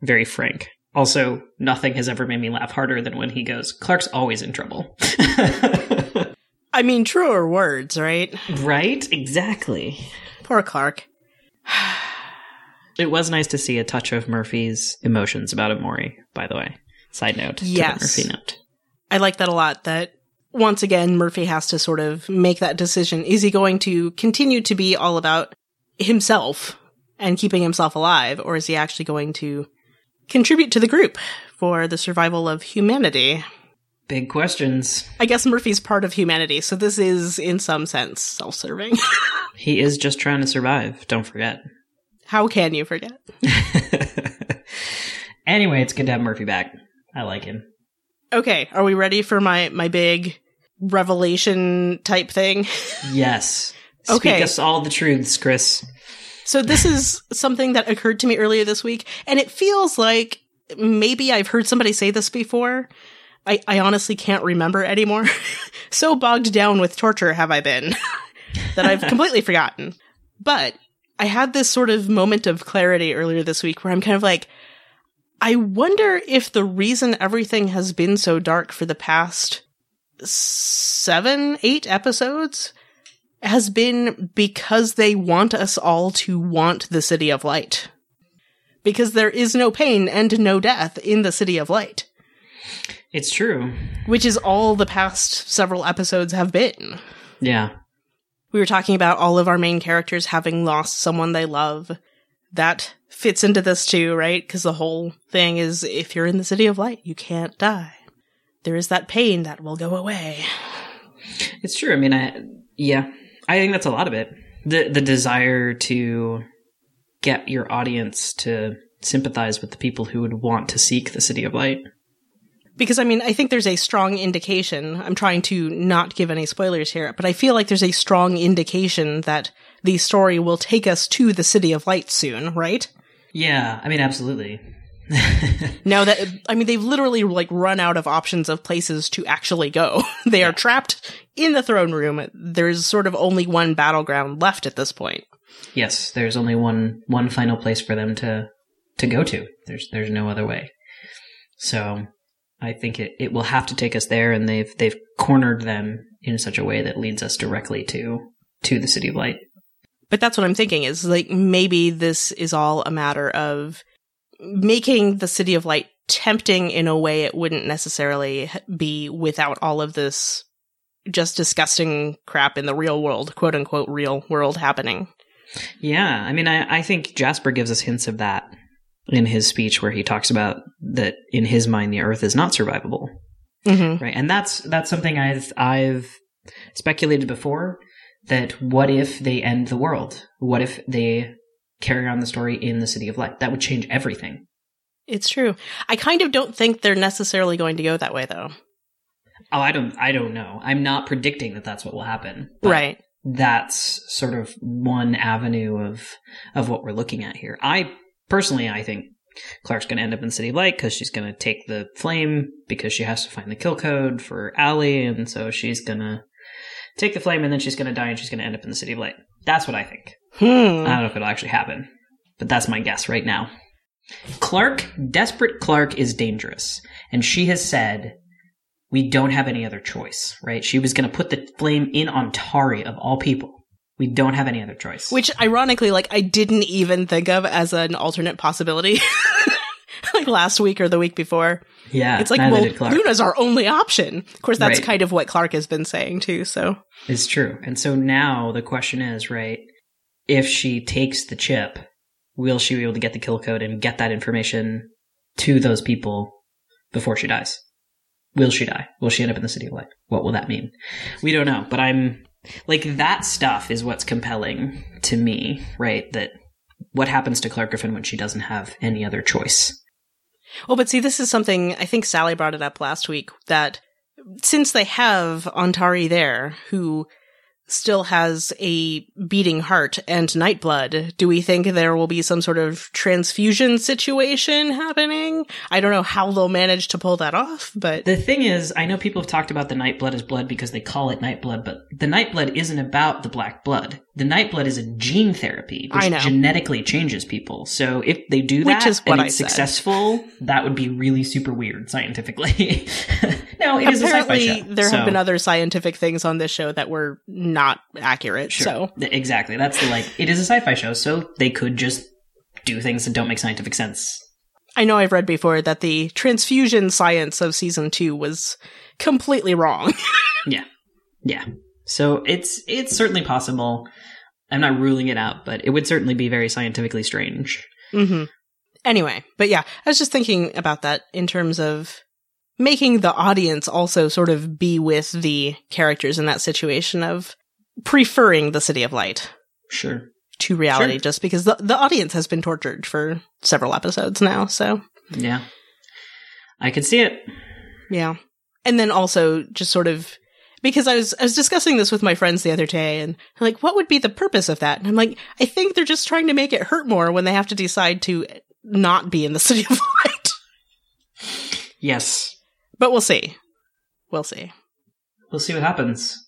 very 0.00 0.24
frank. 0.24 0.68
Also, 0.94 1.42
nothing 1.58 1.94
has 1.94 2.08
ever 2.08 2.26
made 2.26 2.40
me 2.40 2.50
laugh 2.50 2.72
harder 2.72 3.00
than 3.00 3.16
when 3.16 3.30
he 3.30 3.42
goes, 3.42 3.72
Clarke's 3.72 4.08
always 4.08 4.42
in 4.42 4.52
trouble. 4.52 4.94
I 6.74 6.82
mean, 6.82 7.04
truer 7.04 7.48
words, 7.48 7.98
right? 7.98 8.34
right? 8.60 9.10
Exactly. 9.12 9.98
Poor 10.42 10.62
Clarke. 10.62 11.08
It 12.98 13.10
was 13.10 13.30
nice 13.30 13.46
to 13.48 13.58
see 13.58 13.78
a 13.78 13.84
touch 13.84 14.12
of 14.12 14.28
Murphy's 14.28 14.98
emotions 15.00 15.50
about 15.50 15.76
Emori, 15.76 16.16
by 16.34 16.46
the 16.46 16.56
way. 16.56 16.76
Side 17.12 17.36
note 17.36 17.58
to 17.58 17.64
Yes. 17.64 18.16
the 18.16 18.22
Murphy 18.24 18.28
note. 18.34 18.58
I 19.10 19.18
like 19.18 19.36
that 19.36 19.48
a 19.48 19.52
lot. 19.52 19.84
That 19.84 20.14
once 20.52 20.82
again, 20.82 21.16
Murphy 21.16 21.44
has 21.44 21.68
to 21.68 21.78
sort 21.78 22.00
of 22.00 22.28
make 22.28 22.58
that 22.58 22.76
decision. 22.76 23.24
Is 23.24 23.42
he 23.42 23.50
going 23.50 23.78
to 23.80 24.10
continue 24.12 24.60
to 24.62 24.74
be 24.74 24.96
all 24.96 25.16
about 25.18 25.54
himself 25.98 26.76
and 27.18 27.38
keeping 27.38 27.62
himself 27.62 27.94
alive, 27.94 28.40
or 28.44 28.56
is 28.56 28.66
he 28.66 28.74
actually 28.74 29.04
going 29.04 29.32
to 29.34 29.66
contribute 30.28 30.72
to 30.72 30.80
the 30.80 30.88
group 30.88 31.18
for 31.56 31.86
the 31.86 31.96
survival 31.98 32.48
of 32.48 32.62
humanity? 32.62 33.44
Big 34.08 34.28
questions. 34.28 35.08
I 35.20 35.26
guess 35.26 35.46
Murphy's 35.46 35.80
part 35.80 36.04
of 36.04 36.12
humanity, 36.14 36.60
so 36.60 36.74
this 36.76 36.98
is, 36.98 37.38
in 37.38 37.58
some 37.58 37.86
sense, 37.86 38.20
self 38.20 38.54
serving. 38.54 38.96
He 39.54 39.80
is 39.80 39.98
just 39.98 40.18
trying 40.18 40.40
to 40.40 40.46
survive, 40.46 41.06
don't 41.08 41.26
forget. 41.26 41.62
How 42.24 42.48
can 42.48 42.72
you 42.74 42.86
forget? 42.86 43.12
anyway, 45.46 45.82
it's 45.82 45.92
good 45.92 46.06
to 46.06 46.12
have 46.12 46.20
Murphy 46.22 46.44
back. 46.44 46.74
I 47.14 47.22
like 47.22 47.44
him. 47.44 47.64
Okay, 48.32 48.68
are 48.72 48.84
we 48.84 48.94
ready 48.94 49.22
for 49.22 49.40
my, 49.40 49.68
my 49.68 49.88
big 49.88 50.38
revelation 50.80 52.00
type 52.04 52.30
thing? 52.30 52.66
Yes. 53.12 53.74
Okay. 54.08 54.30
Speak 54.30 54.44
us 54.44 54.58
all 54.58 54.80
the 54.80 54.90
truths, 54.90 55.36
Kris. 55.36 55.84
So 56.44 56.62
this 56.62 56.84
is 56.84 57.22
something 57.32 57.74
that 57.74 57.88
occurred 57.88 58.20
to 58.20 58.26
me 58.26 58.36
earlier 58.36 58.64
this 58.64 58.82
week, 58.82 59.06
and 59.26 59.38
it 59.38 59.50
feels 59.50 59.98
like 59.98 60.40
maybe 60.76 61.32
I've 61.32 61.48
heard 61.48 61.66
somebody 61.66 61.92
say 61.92 62.10
this 62.10 62.30
before. 62.30 62.88
I, 63.46 63.60
I 63.66 63.80
honestly 63.80 64.16
can't 64.16 64.44
remember 64.44 64.84
anymore. 64.84 65.26
so 65.90 66.14
bogged 66.16 66.52
down 66.52 66.80
with 66.80 66.96
torture 66.96 67.32
have 67.32 67.50
I 67.50 67.60
been 67.60 67.94
that 68.76 68.86
I've 68.86 69.02
completely 69.02 69.40
forgotten. 69.40 69.94
But 70.40 70.74
I 71.18 71.26
had 71.26 71.52
this 71.52 71.70
sort 71.70 71.90
of 71.90 72.08
moment 72.08 72.46
of 72.46 72.64
clarity 72.64 73.14
earlier 73.14 73.42
this 73.42 73.62
week 73.62 73.84
where 73.84 73.92
I'm 73.92 74.00
kind 74.00 74.16
of 74.16 74.22
like, 74.22 74.48
I 75.44 75.56
wonder 75.56 76.20
if 76.28 76.52
the 76.52 76.64
reason 76.64 77.16
everything 77.20 77.68
has 77.68 77.92
been 77.92 78.16
so 78.16 78.38
dark 78.38 78.70
for 78.70 78.86
the 78.86 78.94
past 78.94 79.62
seven, 80.22 81.58
eight 81.64 81.84
episodes 81.90 82.72
has 83.42 83.68
been 83.68 84.30
because 84.36 84.94
they 84.94 85.16
want 85.16 85.52
us 85.52 85.76
all 85.76 86.12
to 86.12 86.38
want 86.38 86.88
the 86.90 87.02
City 87.02 87.30
of 87.30 87.42
Light. 87.42 87.88
Because 88.84 89.14
there 89.14 89.30
is 89.30 89.52
no 89.56 89.72
pain 89.72 90.08
and 90.08 90.38
no 90.38 90.60
death 90.60 90.96
in 90.98 91.22
the 91.22 91.32
City 91.32 91.58
of 91.58 91.68
Light, 91.68 92.08
It's 93.12 93.32
true. 93.32 93.72
which 94.06 94.24
is 94.24 94.36
all 94.36 94.76
the 94.76 94.86
past 94.86 95.48
several 95.48 95.84
episodes 95.84 96.32
have 96.32 96.52
been. 96.52 97.00
Yeah. 97.40 97.70
We 98.52 98.60
were 98.60 98.66
talking 98.66 98.94
about 98.94 99.18
all 99.18 99.40
of 99.40 99.48
our 99.48 99.58
main 99.58 99.80
characters 99.80 100.26
having 100.26 100.64
lost 100.64 100.98
someone 100.98 101.32
they 101.32 101.46
love. 101.46 101.90
That 102.52 102.94
fits 103.22 103.44
into 103.44 103.62
this 103.62 103.86
too, 103.86 104.14
right? 104.14 104.42
Because 104.42 104.64
the 104.64 104.74
whole 104.74 105.12
thing 105.30 105.56
is 105.56 105.84
if 105.84 106.16
you're 106.16 106.26
in 106.26 106.38
the 106.38 106.44
City 106.44 106.66
of 106.66 106.76
Light, 106.76 107.00
you 107.04 107.14
can't 107.14 107.56
die. 107.56 107.94
There 108.64 108.76
is 108.76 108.88
that 108.88 109.08
pain 109.08 109.44
that 109.44 109.62
will 109.62 109.76
go 109.76 109.96
away. 109.96 110.44
It's 111.62 111.78
true. 111.78 111.92
I 111.92 111.96
mean, 111.96 112.12
I 112.12 112.42
yeah, 112.76 113.12
I 113.48 113.58
think 113.58 113.72
that's 113.72 113.86
a 113.86 113.90
lot 113.90 114.08
of 114.08 114.12
it. 114.12 114.34
The 114.66 114.88
the 114.88 115.00
desire 115.00 115.72
to 115.74 116.42
get 117.22 117.48
your 117.48 117.70
audience 117.72 118.34
to 118.34 118.74
sympathize 119.00 119.60
with 119.60 119.70
the 119.70 119.76
people 119.76 120.06
who 120.06 120.22
would 120.22 120.34
want 120.34 120.68
to 120.70 120.78
seek 120.78 121.12
the 121.12 121.20
city 121.20 121.44
of 121.44 121.54
light. 121.54 121.78
Because 122.76 122.98
I 122.98 123.04
mean, 123.04 123.22
I 123.22 123.32
think 123.32 123.50
there's 123.50 123.66
a 123.68 123.76
strong 123.76 124.18
indication. 124.18 125.00
I'm 125.00 125.14
trying 125.14 125.42
to 125.42 125.70
not 125.70 126.16
give 126.16 126.30
any 126.30 126.46
spoilers 126.46 126.90
here, 126.90 127.12
but 127.12 127.24
I 127.24 127.32
feel 127.32 127.54
like 127.54 127.68
there's 127.68 127.82
a 127.82 127.92
strong 127.92 128.36
indication 128.36 129.20
that 129.22 129.52
the 129.84 129.98
story 129.98 130.40
will 130.40 130.56
take 130.56 130.86
us 130.86 131.06
to 131.08 131.32
the 131.32 131.44
City 131.44 131.72
of 131.72 131.86
Light 131.86 132.10
soon, 132.10 132.54
right? 132.54 132.88
Yeah, 133.32 133.80
I 133.82 133.88
mean, 133.88 134.00
absolutely. 134.00 134.60
Now 135.84 136.04
that, 136.04 136.28
I 136.48 136.54
mean, 136.54 136.66
they've 136.66 136.82
literally 136.82 137.24
like 137.24 137.48
run 137.50 137.80
out 137.80 137.96
of 137.96 138.06
options 138.06 138.48
of 138.48 138.62
places 138.62 139.10
to 139.10 139.26
actually 139.26 139.68
go. 139.68 140.02
they 140.26 140.44
are 140.44 140.52
trapped 140.52 141.14
in 141.34 141.52
the 141.52 141.62
throne 141.62 141.92
room. 141.92 142.28
There's 142.32 142.86
sort 142.86 143.06
of 143.06 143.16
only 143.16 143.46
one 143.46 143.74
battleground 143.74 144.40
left 144.40 144.64
at 144.64 144.76
this 144.76 144.92
point. 144.92 145.24
yes, 145.74 146.12
there's 146.12 146.36
only 146.36 146.54
one 146.54 147.02
one 147.08 147.28
final 147.30 147.56
place 147.56 147.80
for 147.80 147.94
them 147.94 148.14
to 148.16 148.48
to 148.98 149.06
go 149.06 149.24
to. 149.24 149.46
There's 149.66 149.88
there's 149.90 150.10
no 150.10 150.28
other 150.28 150.46
way. 150.46 150.70
So 151.58 152.06
I 152.60 152.72
think 152.72 153.00
it, 153.00 153.12
it 153.18 153.32
will 153.32 153.42
have 153.42 153.66
to 153.66 153.76
take 153.76 153.96
us 153.96 154.06
there, 154.06 154.32
and 154.32 154.48
they've 154.48 154.72
they've 154.78 154.96
cornered 155.18 155.62
them 155.62 155.98
in 156.22 156.38
such 156.38 156.58
a 156.58 156.64
way 156.64 156.82
that 156.82 156.98
leads 156.98 157.22
us 157.22 157.36
directly 157.36 157.82
to 157.84 158.20
to 158.64 158.78
the 158.78 158.88
city 158.88 159.08
of 159.08 159.16
light. 159.16 159.36
But 160.12 160.20
that's 160.20 160.36
what 160.36 160.44
I'm 160.44 160.54
thinking 160.54 160.82
is 160.82 161.06
like 161.06 161.30
maybe 161.30 161.88
this 161.88 162.32
is 162.32 162.52
all 162.52 162.82
a 162.82 162.90
matter 162.90 163.30
of 163.30 163.82
making 164.38 165.16
the 165.16 165.26
City 165.26 165.54
of 165.54 165.64
Light 165.64 165.86
tempting 166.06 166.70
in 166.70 166.86
a 166.86 166.98
way 166.98 167.22
it 167.22 167.34
wouldn't 167.34 167.64
necessarily 167.64 168.50
be 168.76 169.08
without 169.08 169.58
all 169.62 169.80
of 169.80 169.94
this 169.94 170.44
just 171.10 171.38
disgusting 171.38 172.16
crap 172.26 172.58
in 172.58 172.66
the 172.66 172.74
real 172.74 173.02
world, 173.02 173.34
quote 173.36 173.54
unquote 173.54 173.88
real 173.88 174.22
world 174.28 174.58
happening. 174.58 175.08
Yeah, 175.80 176.22
I 176.22 176.34
mean, 176.34 176.46
I, 176.46 176.78
I 176.78 176.82
think 176.82 177.14
Jasper 177.16 177.50
gives 177.50 177.70
us 177.70 177.80
hints 177.80 178.06
of 178.06 178.18
that 178.18 178.44
in 179.08 179.24
his 179.24 179.46
speech, 179.46 179.80
where 179.80 179.90
he 179.90 180.02
talks 180.02 180.30
about 180.30 180.58
that 180.92 181.16
in 181.30 181.46
his 181.46 181.66
mind 181.66 181.90
the 181.90 182.02
Earth 182.02 182.22
is 182.22 182.36
not 182.36 182.52
survivable, 182.52 183.08
Mm-hmm. 183.66 184.04
right? 184.04 184.14
And 184.14 184.28
that's 184.28 184.58
that's 184.58 184.90
something 184.90 185.18
I've 185.18 185.52
I've 185.56 186.14
speculated 186.74 187.28
before. 187.28 187.78
That 188.26 188.52
what 188.62 188.90
if 188.90 189.18
they 189.18 189.42
end 189.42 189.68
the 189.68 189.76
world? 189.76 190.26
What 190.38 190.62
if 190.62 190.84
they 190.86 191.34
carry 191.80 192.06
on 192.06 192.20
the 192.20 192.26
story 192.26 192.56
in 192.56 192.78
the 192.78 192.86
City 192.86 193.08
of 193.08 193.18
Light? 193.18 193.40
That 193.40 193.50
would 193.50 193.60
change 193.60 193.86
everything. 193.90 194.46
It's 195.06 195.28
true. 195.28 195.56
I 195.88 195.96
kind 195.96 196.22
of 196.22 196.30
don't 196.30 196.54
think 196.54 196.80
they're 196.80 196.94
necessarily 196.94 197.56
going 197.56 197.76
to 197.76 197.82
go 197.82 197.96
that 197.96 198.14
way 198.14 198.26
though. 198.26 198.50
Oh, 199.50 199.60
I 199.60 199.72
don't 199.72 199.96
I 199.98 200.12
don't 200.12 200.34
know. 200.34 200.60
I'm 200.62 200.82
not 200.82 201.06
predicting 201.06 201.54
that 201.54 201.64
that's 201.64 201.84
what 201.84 201.94
will 201.94 202.02
happen. 202.02 202.50
right. 202.62 202.98
That's 203.24 204.00
sort 204.08 204.34
of 204.34 204.52
one 204.60 205.14
avenue 205.14 205.78
of 205.78 206.08
of 206.54 206.68
what 206.68 206.82
we're 206.82 206.92
looking 206.92 207.22
at 207.22 207.36
here. 207.36 207.58
I 207.62 207.92
personally, 208.28 208.68
I 208.68 208.82
think 208.82 209.06
Clarke's 209.64 209.86
going 209.86 209.98
to 209.98 210.02
end 210.02 210.14
up 210.14 210.22
in 210.22 210.30
City 210.30 210.48
of 210.48 210.56
Light 210.56 210.76
because 210.76 210.92
she's 210.92 211.10
going 211.10 211.30
to 211.30 211.38
take 211.38 211.66
the 211.66 211.86
flame 211.96 212.48
because 212.68 212.92
she 212.92 213.04
has 213.04 213.24
to 213.24 213.30
find 213.30 213.50
the 213.50 213.56
kill 213.56 213.76
code 213.76 214.20
for 214.20 214.52
ALIE, 214.58 215.06
and 215.06 215.28
so 215.28 215.50
she's 215.50 215.84
going 215.84 216.00
to 216.00 216.22
take 216.98 217.14
the 217.14 217.20
flame 217.20 217.44
and 217.44 217.52
then 217.52 217.60
she's 217.60 217.76
going 217.76 217.86
to 217.86 217.94
die 217.94 218.08
and 218.08 218.18
she's 218.18 218.30
going 218.30 218.38
to 218.38 218.44
end 218.44 218.54
up 218.54 218.64
in 218.64 218.70
the 218.70 218.76
City 218.76 218.92
of 218.92 218.98
Light. 218.98 219.16
That's 219.44 219.66
what 219.66 219.74
I 219.74 219.84
think. 219.84 220.14
Hmm. 220.34 220.46
I 220.46 220.48
don't 220.48 220.84
know 220.84 221.06
if 221.06 221.16
it'll 221.16 221.28
actually 221.28 221.48
happen, 221.48 221.88
but 222.38 222.48
that's 222.48 222.68
my 222.68 222.80
guess 222.80 223.08
right 223.08 223.24
now. 223.24 223.50
Clarke, 224.40 224.84
desperate 225.10 225.60
Clarke 225.60 225.98
is 225.98 226.14
dangerous, 226.14 226.80
and 227.12 227.24
she 227.24 227.46
has 227.46 227.64
said 227.64 228.16
we 228.90 229.08
don't 229.08 229.30
have 229.30 229.48
any 229.48 229.64
other 229.64 229.80
choice, 229.80 230.36
right? 230.42 230.64
She 230.64 230.78
was 230.78 230.92
going 230.92 231.08
to 231.08 231.16
put 231.16 231.30
the 231.30 231.48
flame 231.58 231.90
in 231.92 232.08
Ontari 232.08 232.84
of 232.84 232.98
all 232.98 233.16
people. 233.16 233.64
We 233.98 234.06
don't 234.06 234.34
have 234.34 234.48
any 234.48 234.62
other 234.62 234.74
choice. 234.74 235.12
Which 235.12 235.30
ironically, 235.40 235.90
like 235.90 236.08
I 236.10 236.20
didn't 236.20 236.64
even 236.64 237.06
think 237.06 237.28
of 237.28 237.46
as 237.46 237.72
an 237.72 237.94
alternate 237.94 238.36
possibility. 238.36 239.00
like 240.14 240.26
last 240.26 240.60
week 240.60 240.80
or 240.80 240.88
the 240.88 240.98
week 240.98 241.14
before. 241.14 241.62
Yeah, 241.90 242.20
It's 242.20 242.30
like, 242.30 242.40
well. 242.40 242.90
Luna's 242.90 243.20
our 243.20 243.34
only 243.38 243.66
option. 243.66 244.18
Of 244.34 244.42
course, 244.42 244.58
that's 244.58 244.78
Right. 244.78 244.86
kind 244.86 245.02
of 245.02 245.12
what 245.12 245.26
Clarke 245.28 245.52
has 245.52 245.66
been 245.66 245.84
saying 245.84 246.20
too. 246.20 246.44
So 246.44 246.76
It's 247.08 247.26
true. 247.26 247.58
And 247.64 247.78
so 247.78 247.94
now 247.94 248.50
the 248.52 248.62
question 248.62 249.02
is, 249.02 249.30
right, 249.30 249.58
if 250.28 250.46
she 250.46 250.82
takes 250.84 251.26
the 251.26 251.36
chip, 251.36 251.78
will 252.36 252.58
she 252.58 252.74
be 252.76 252.82
able 252.82 252.94
to 252.94 253.00
get 253.00 253.12
the 253.12 253.18
kill 253.18 253.38
code 253.38 253.60
and 253.62 253.80
get 253.82 253.98
that 253.98 254.10
information 254.12 254.88
to 255.38 255.60
those 255.60 255.82
people 255.82 256.32
before 256.92 257.16
she 257.16 257.26
dies? 257.26 257.58
Will 258.34 258.50
she 258.50 258.64
die? 258.64 258.88
Will 259.00 259.10
she 259.10 259.22
end 259.22 259.30
up 259.30 259.36
in 259.36 259.42
the 259.42 259.48
City 259.48 259.66
of 259.66 259.72
Light? 259.74 259.88
What 260.06 260.24
will 260.24 260.32
that 260.32 260.48
mean? 260.48 260.70
We 261.22 261.32
don't 261.32 261.46
know, 261.46 261.66
but 261.68 261.80
I'm 261.80 262.24
like 262.66 262.96
that 262.96 263.24
stuff 263.26 263.70
is 263.70 263.84
what's 263.84 264.04
compelling 264.04 264.82
to 265.02 265.16
me, 265.16 265.62
right? 265.78 266.10
That 266.12 266.30
what 266.92 267.08
happens 267.08 267.40
to 267.42 267.50
Clarke 267.50 267.70
Griffin 267.70 267.92
when 267.92 268.02
she 268.02 268.16
doesn't 268.16 268.40
have 268.40 268.74
any 268.80 269.04
other 269.04 269.20
choice? 269.20 269.78
Well, 270.68 270.76
but 270.76 270.88
see, 270.88 271.00
this 271.00 271.20
is 271.20 271.30
something 271.30 271.74
I 271.76 271.84
think 271.84 272.04
Sally 272.04 272.34
brought 272.34 272.54
it 272.54 272.62
up 272.62 272.80
last 272.80 273.08
week 273.08 273.30
that 273.46 273.80
since 274.42 274.72
they 274.72 274.84
have 274.84 275.44
Ontari 275.54 276.08
there, 276.08 276.54
who 276.70 277.06
still 277.66 278.04
has 278.04 278.52
a 278.60 279.00
beating 279.26 279.60
heart 279.60 279.98
and 280.06 280.28
nightblood, 280.28 281.16
do 281.16 281.26
we 281.26 281.40
think 281.40 281.66
there 281.66 281.96
will 281.96 282.06
be 282.06 282.22
some 282.22 282.42
sort 282.42 282.58
of 282.58 282.90
transfusion 282.92 283.78
situation 283.78 284.70
happening? 284.72 285.46
I 285.70 285.80
don't 285.80 285.90
know 285.90 286.02
how 286.02 286.30
they'll 286.30 286.48
manage 286.48 286.88
to 286.88 286.98
pull 286.98 287.16
that 287.18 287.34
off, 287.34 287.72
but 287.74 288.04
The 288.04 288.16
thing 288.16 288.42
is, 288.42 288.72
I 288.76 288.86
know 288.86 288.98
people 288.98 289.22
have 289.22 289.30
talked 289.30 289.50
about 289.50 289.68
the 289.68 289.74
night 289.74 289.98
blood 289.98 290.14
as 290.14 290.22
blood 290.22 290.48
because 290.48 290.72
they 290.72 290.80
call 290.80 291.10
it 291.10 291.22
night 291.22 291.40
blood, 291.40 291.64
but 291.64 291.86
the 291.90 292.06
night 292.06 292.32
blood 292.32 292.56
isn't 292.56 292.78
about 292.78 293.22
the 293.22 293.28
black 293.28 293.64
blood. 293.64 294.00
The 294.14 294.24
Nightblood 294.24 294.66
is 294.66 294.76
a 294.76 294.82
gene 294.82 295.32
therapy, 295.32 295.88
which 295.90 296.22
genetically 296.22 296.82
changes 296.82 297.24
people. 297.24 297.64
So 297.64 298.02
if 298.04 298.28
they 298.28 298.42
do 298.42 298.58
Which 298.58 298.66
that 298.66 298.86
is 298.86 299.00
what 299.00 299.12
and 299.12 299.22
I 299.22 299.26
it's 299.26 299.36
said. 299.36 299.48
successful, 299.48 300.22
that 300.42 300.64
would 300.64 300.74
be 300.74 300.90
really 300.90 301.24
super 301.24 301.50
weird 301.52 301.88
scientifically. 301.88 302.86
no, 303.58 303.78
it 303.78 303.88
is 303.88 304.02
apparently 304.02 304.48
show. 304.48 304.64
there 304.64 304.90
have 304.90 305.06
been 305.06 305.16
other 305.16 305.38
scientific 305.38 305.96
things 305.96 306.26
on 306.26 306.36
this 306.36 306.50
show 306.50 306.72
that 306.72 306.90
were 306.90 307.22
not 307.26 307.80
accurate. 307.98 308.52
Sure. 308.52 308.64
So 308.64 308.92
exactly. 309.00 309.56
That's 309.56 309.80
the 309.80 309.88
like. 309.88 310.04
It 310.18 310.28
is 310.28 310.38
a 310.38 310.44
sci-fi 310.44 310.74
show, 310.74 310.92
so 310.92 311.30
they 311.38 311.48
could 311.48 311.78
just 311.78 312.06
do 312.66 312.82
things 312.82 313.06
that 313.06 313.14
don't 313.14 313.28
make 313.28 313.38
scientific 313.38 313.72
sense. 313.72 314.18
I 314.76 314.84
know 314.84 314.98
I've 314.98 315.12
read 315.12 315.26
before 315.26 315.62
that 315.62 315.80
the 315.80 316.10
transfusion 316.10 316.90
science 316.90 317.40
of 317.40 317.54
season 317.54 317.90
two 317.90 318.14
was 318.14 318.58
completely 318.98 319.54
wrong. 319.54 319.94
Yeah. 320.44 320.64
Yeah. 321.22 321.44
So 321.84 322.22
it's 322.26 322.60
it's 322.68 322.96
certainly 322.96 323.22
possible. 323.22 323.88
I'm 324.50 324.60
not 324.60 324.78
ruling 324.78 325.08
it 325.08 325.16
out, 325.16 325.44
but 325.44 325.64
it 325.64 325.70
would 325.70 325.86
certainly 325.86 326.14
be 326.14 326.28
very 326.28 326.48
scientifically 326.48 327.02
strange. 327.02 327.66
hmm 327.90 328.24
Anyway, 328.84 329.24
but 329.38 329.48
yeah, 329.48 329.62
I 329.86 329.90
was 329.90 329.98
just 329.98 330.10
thinking 330.12 330.56
about 330.56 330.82
that 330.82 331.02
in 331.12 331.26
terms 331.28 331.60
of 331.60 332.00
making 332.58 332.98
the 333.00 333.14
audience 333.14 333.68
also 333.68 334.08
sort 334.08 334.28
of 334.28 334.58
be 334.58 334.78
with 334.80 335.12
the 335.12 335.54
characters 335.70 336.18
in 336.18 336.26
that 336.26 336.40
situation 336.40 337.02
of 337.04 337.36
preferring 337.84 338.50
the 338.52 338.60
City 338.60 338.82
of 338.82 338.92
Light 338.92 339.30
Sure. 339.70 340.02
to 340.40 340.56
reality, 340.56 340.94
Sure. 340.94 341.00
just 341.00 341.22
because 341.22 341.44
the, 341.44 341.56
the 341.60 341.76
audience 341.76 342.12
has 342.12 342.26
been 342.26 342.42
tortured 342.42 342.84
for 342.84 343.22
several 343.42 343.72
episodes 343.74 344.20
now. 344.20 344.46
So 344.46 344.82
Yeah. 345.10 345.42
I 346.60 346.70
can 346.72 346.82
see 346.82 347.00
it. 347.00 347.22
yeah. 347.90 348.16
And 348.64 348.78
then 348.80 348.90
also 348.90 349.44
just 349.44 349.70
sort 349.70 349.86
of 349.86 350.12
because 350.62 350.86
I 350.86 350.94
was 350.94 351.14
I 351.18 351.24
was 351.24 351.34
discussing 351.34 351.76
this 351.76 351.92
with 351.92 352.02
my 352.02 352.14
friends 352.14 352.42
the 352.42 352.52
other 352.52 352.66
day 352.66 353.00
and 353.00 353.16
like, 353.40 353.62
what 353.62 353.74
would 353.74 353.88
be 353.88 353.98
the 353.98 354.08
purpose 354.08 354.48
of 354.48 354.60
that? 354.60 354.78
And 354.78 354.86
I'm 354.86 354.94
like, 354.94 355.18
I 355.40 355.44
think 355.44 355.74
they're 355.74 355.84
just 355.84 356.08
trying 356.08 356.28
to 356.28 356.34
make 356.34 356.52
it 356.52 356.62
hurt 356.62 356.86
more 356.86 357.12
when 357.12 357.24
they 357.24 357.32
have 357.32 357.48
to 357.48 357.54
decide 357.54 358.02
to 358.02 358.26
not 358.64 359.10
be 359.10 359.24
in 359.24 359.32
the 359.32 359.38
City 359.40 359.66
of 359.68 359.78
Light. 360.04 360.28
Yes. 361.78 362.36
But 362.78 362.92
we'll 362.92 363.00
see. 363.00 363.36
We'll 364.10 364.24
see. 364.24 364.52
We'll 365.30 365.40
see 365.40 365.54
what 365.54 365.62
happens. 365.62 366.18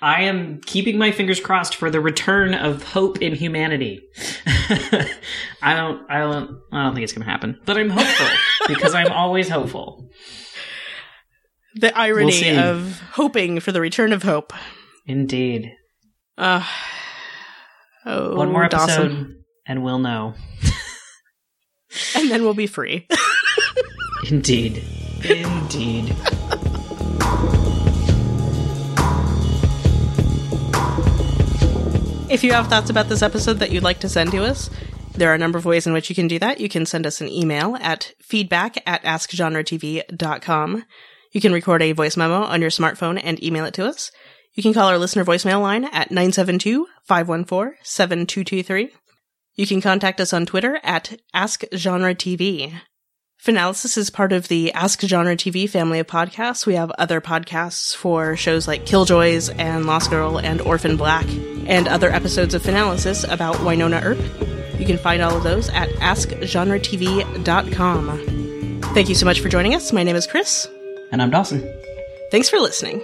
I 0.00 0.22
am 0.22 0.60
keeping 0.60 0.98
my 0.98 1.12
fingers 1.12 1.40
crossed 1.40 1.76
for 1.76 1.90
the 1.90 2.00
return 2.00 2.54
of 2.54 2.82
hope 2.82 3.22
in 3.22 3.34
humanity. 3.34 4.00
I 4.46 5.74
don't 5.74 6.10
I 6.10 6.18
don't 6.20 6.60
I 6.72 6.84
don't 6.84 6.94
think 6.94 7.04
it's 7.04 7.12
going 7.12 7.24
to 7.24 7.30
happen, 7.30 7.58
but 7.64 7.76
I'm 7.76 7.90
hopeful 7.90 8.26
because 8.68 8.94
I'm 8.94 9.12
always 9.12 9.48
hopeful. 9.48 10.10
The 11.74 11.96
irony 11.96 12.40
We'll 12.42 12.58
of 12.60 13.00
hoping 13.12 13.60
for 13.60 13.72
the 13.72 13.80
return 13.80 14.12
of 14.12 14.22
hope. 14.22 14.52
Indeed. 15.06 15.72
Uh, 16.36 16.64
oh, 18.04 18.34
One 18.36 18.52
more 18.52 18.64
episode 18.64 18.86
Dawson. 19.08 19.44
and 19.66 19.82
we'll 19.82 19.98
know. 19.98 20.34
And 22.16 22.30
then 22.30 22.42
we'll 22.42 22.54
be 22.54 22.66
free. 22.66 23.06
Indeed. 24.30 24.82
Indeed. 25.24 26.14
If 32.30 32.42
you 32.42 32.52
have 32.54 32.68
thoughts 32.68 32.88
about 32.88 33.10
this 33.10 33.20
episode 33.20 33.58
that 33.58 33.70
you'd 33.72 33.82
like 33.82 34.00
to 34.00 34.08
send 34.08 34.30
to 34.30 34.42
us, 34.42 34.70
there 35.14 35.30
are 35.30 35.34
a 35.34 35.38
number 35.38 35.58
of 35.58 35.66
ways 35.66 35.86
in 35.86 35.92
which 35.92 36.08
you 36.08 36.14
can 36.14 36.28
do 36.28 36.38
that. 36.38 36.60
You 36.60 36.68
can 36.70 36.86
send 36.86 37.06
us 37.06 37.20
an 37.20 37.28
email 37.28 37.76
at 37.76 38.14
feedback 38.22 38.76
at 38.86 39.02
askgenretv.com. 39.02 40.84
You 41.32 41.40
can 41.40 41.52
record 41.52 41.82
a 41.82 41.92
voice 41.92 42.16
memo 42.16 42.42
on 42.42 42.60
your 42.60 42.70
smartphone 42.70 43.20
and 43.22 43.40
email 43.42 43.64
it 43.64 43.74
to 43.74 43.86
us. 43.86 44.10
You 44.54 44.62
can 44.62 44.74
call 44.74 44.88
our 44.88 44.98
listener 44.98 45.24
voicemail 45.24 45.62
line 45.62 45.86
at 45.86 46.10
972-514-7223. 46.10 48.90
You 49.54 49.66
can 49.66 49.80
contact 49.80 50.20
us 50.20 50.32
on 50.32 50.46
Twitter 50.46 50.78
at 50.82 51.18
AskGenreTV. 51.34 52.80
Finalysis 53.42 53.98
is 53.98 54.08
part 54.08 54.32
of 54.32 54.48
the 54.48 54.72
Ask 54.72 55.00
Genre 55.00 55.34
TV 55.34 55.68
family 55.68 55.98
of 55.98 56.06
podcasts. 56.06 56.64
We 56.64 56.76
have 56.76 56.92
other 56.92 57.20
podcasts 57.20 57.96
for 57.96 58.36
shows 58.36 58.68
like 58.68 58.86
Killjoys 58.86 59.52
and 59.58 59.84
Lost 59.84 60.10
Girl 60.10 60.38
and 60.38 60.60
Orphan 60.60 60.96
Black, 60.96 61.26
and 61.66 61.88
other 61.88 62.12
episodes 62.12 62.54
of 62.54 62.62
Finalysis 62.62 63.28
about 63.28 63.56
Wynonna 63.56 64.00
Earp. 64.04 64.20
You 64.78 64.86
can 64.86 64.98
find 64.98 65.22
all 65.22 65.36
of 65.36 65.42
those 65.42 65.68
at 65.70 65.88
AskGenreTV.com. 65.88 68.80
Thank 68.94 69.08
you 69.08 69.14
so 69.14 69.26
much 69.26 69.40
for 69.40 69.48
joining 69.48 69.74
us. 69.74 69.92
My 69.92 70.04
name 70.04 70.16
is 70.16 70.28
Kris. 70.28 70.68
And 71.12 71.20
I'm 71.20 71.30
Dawson. 71.30 71.62
Thanks 72.30 72.48
for 72.48 72.58
listening. 72.58 73.02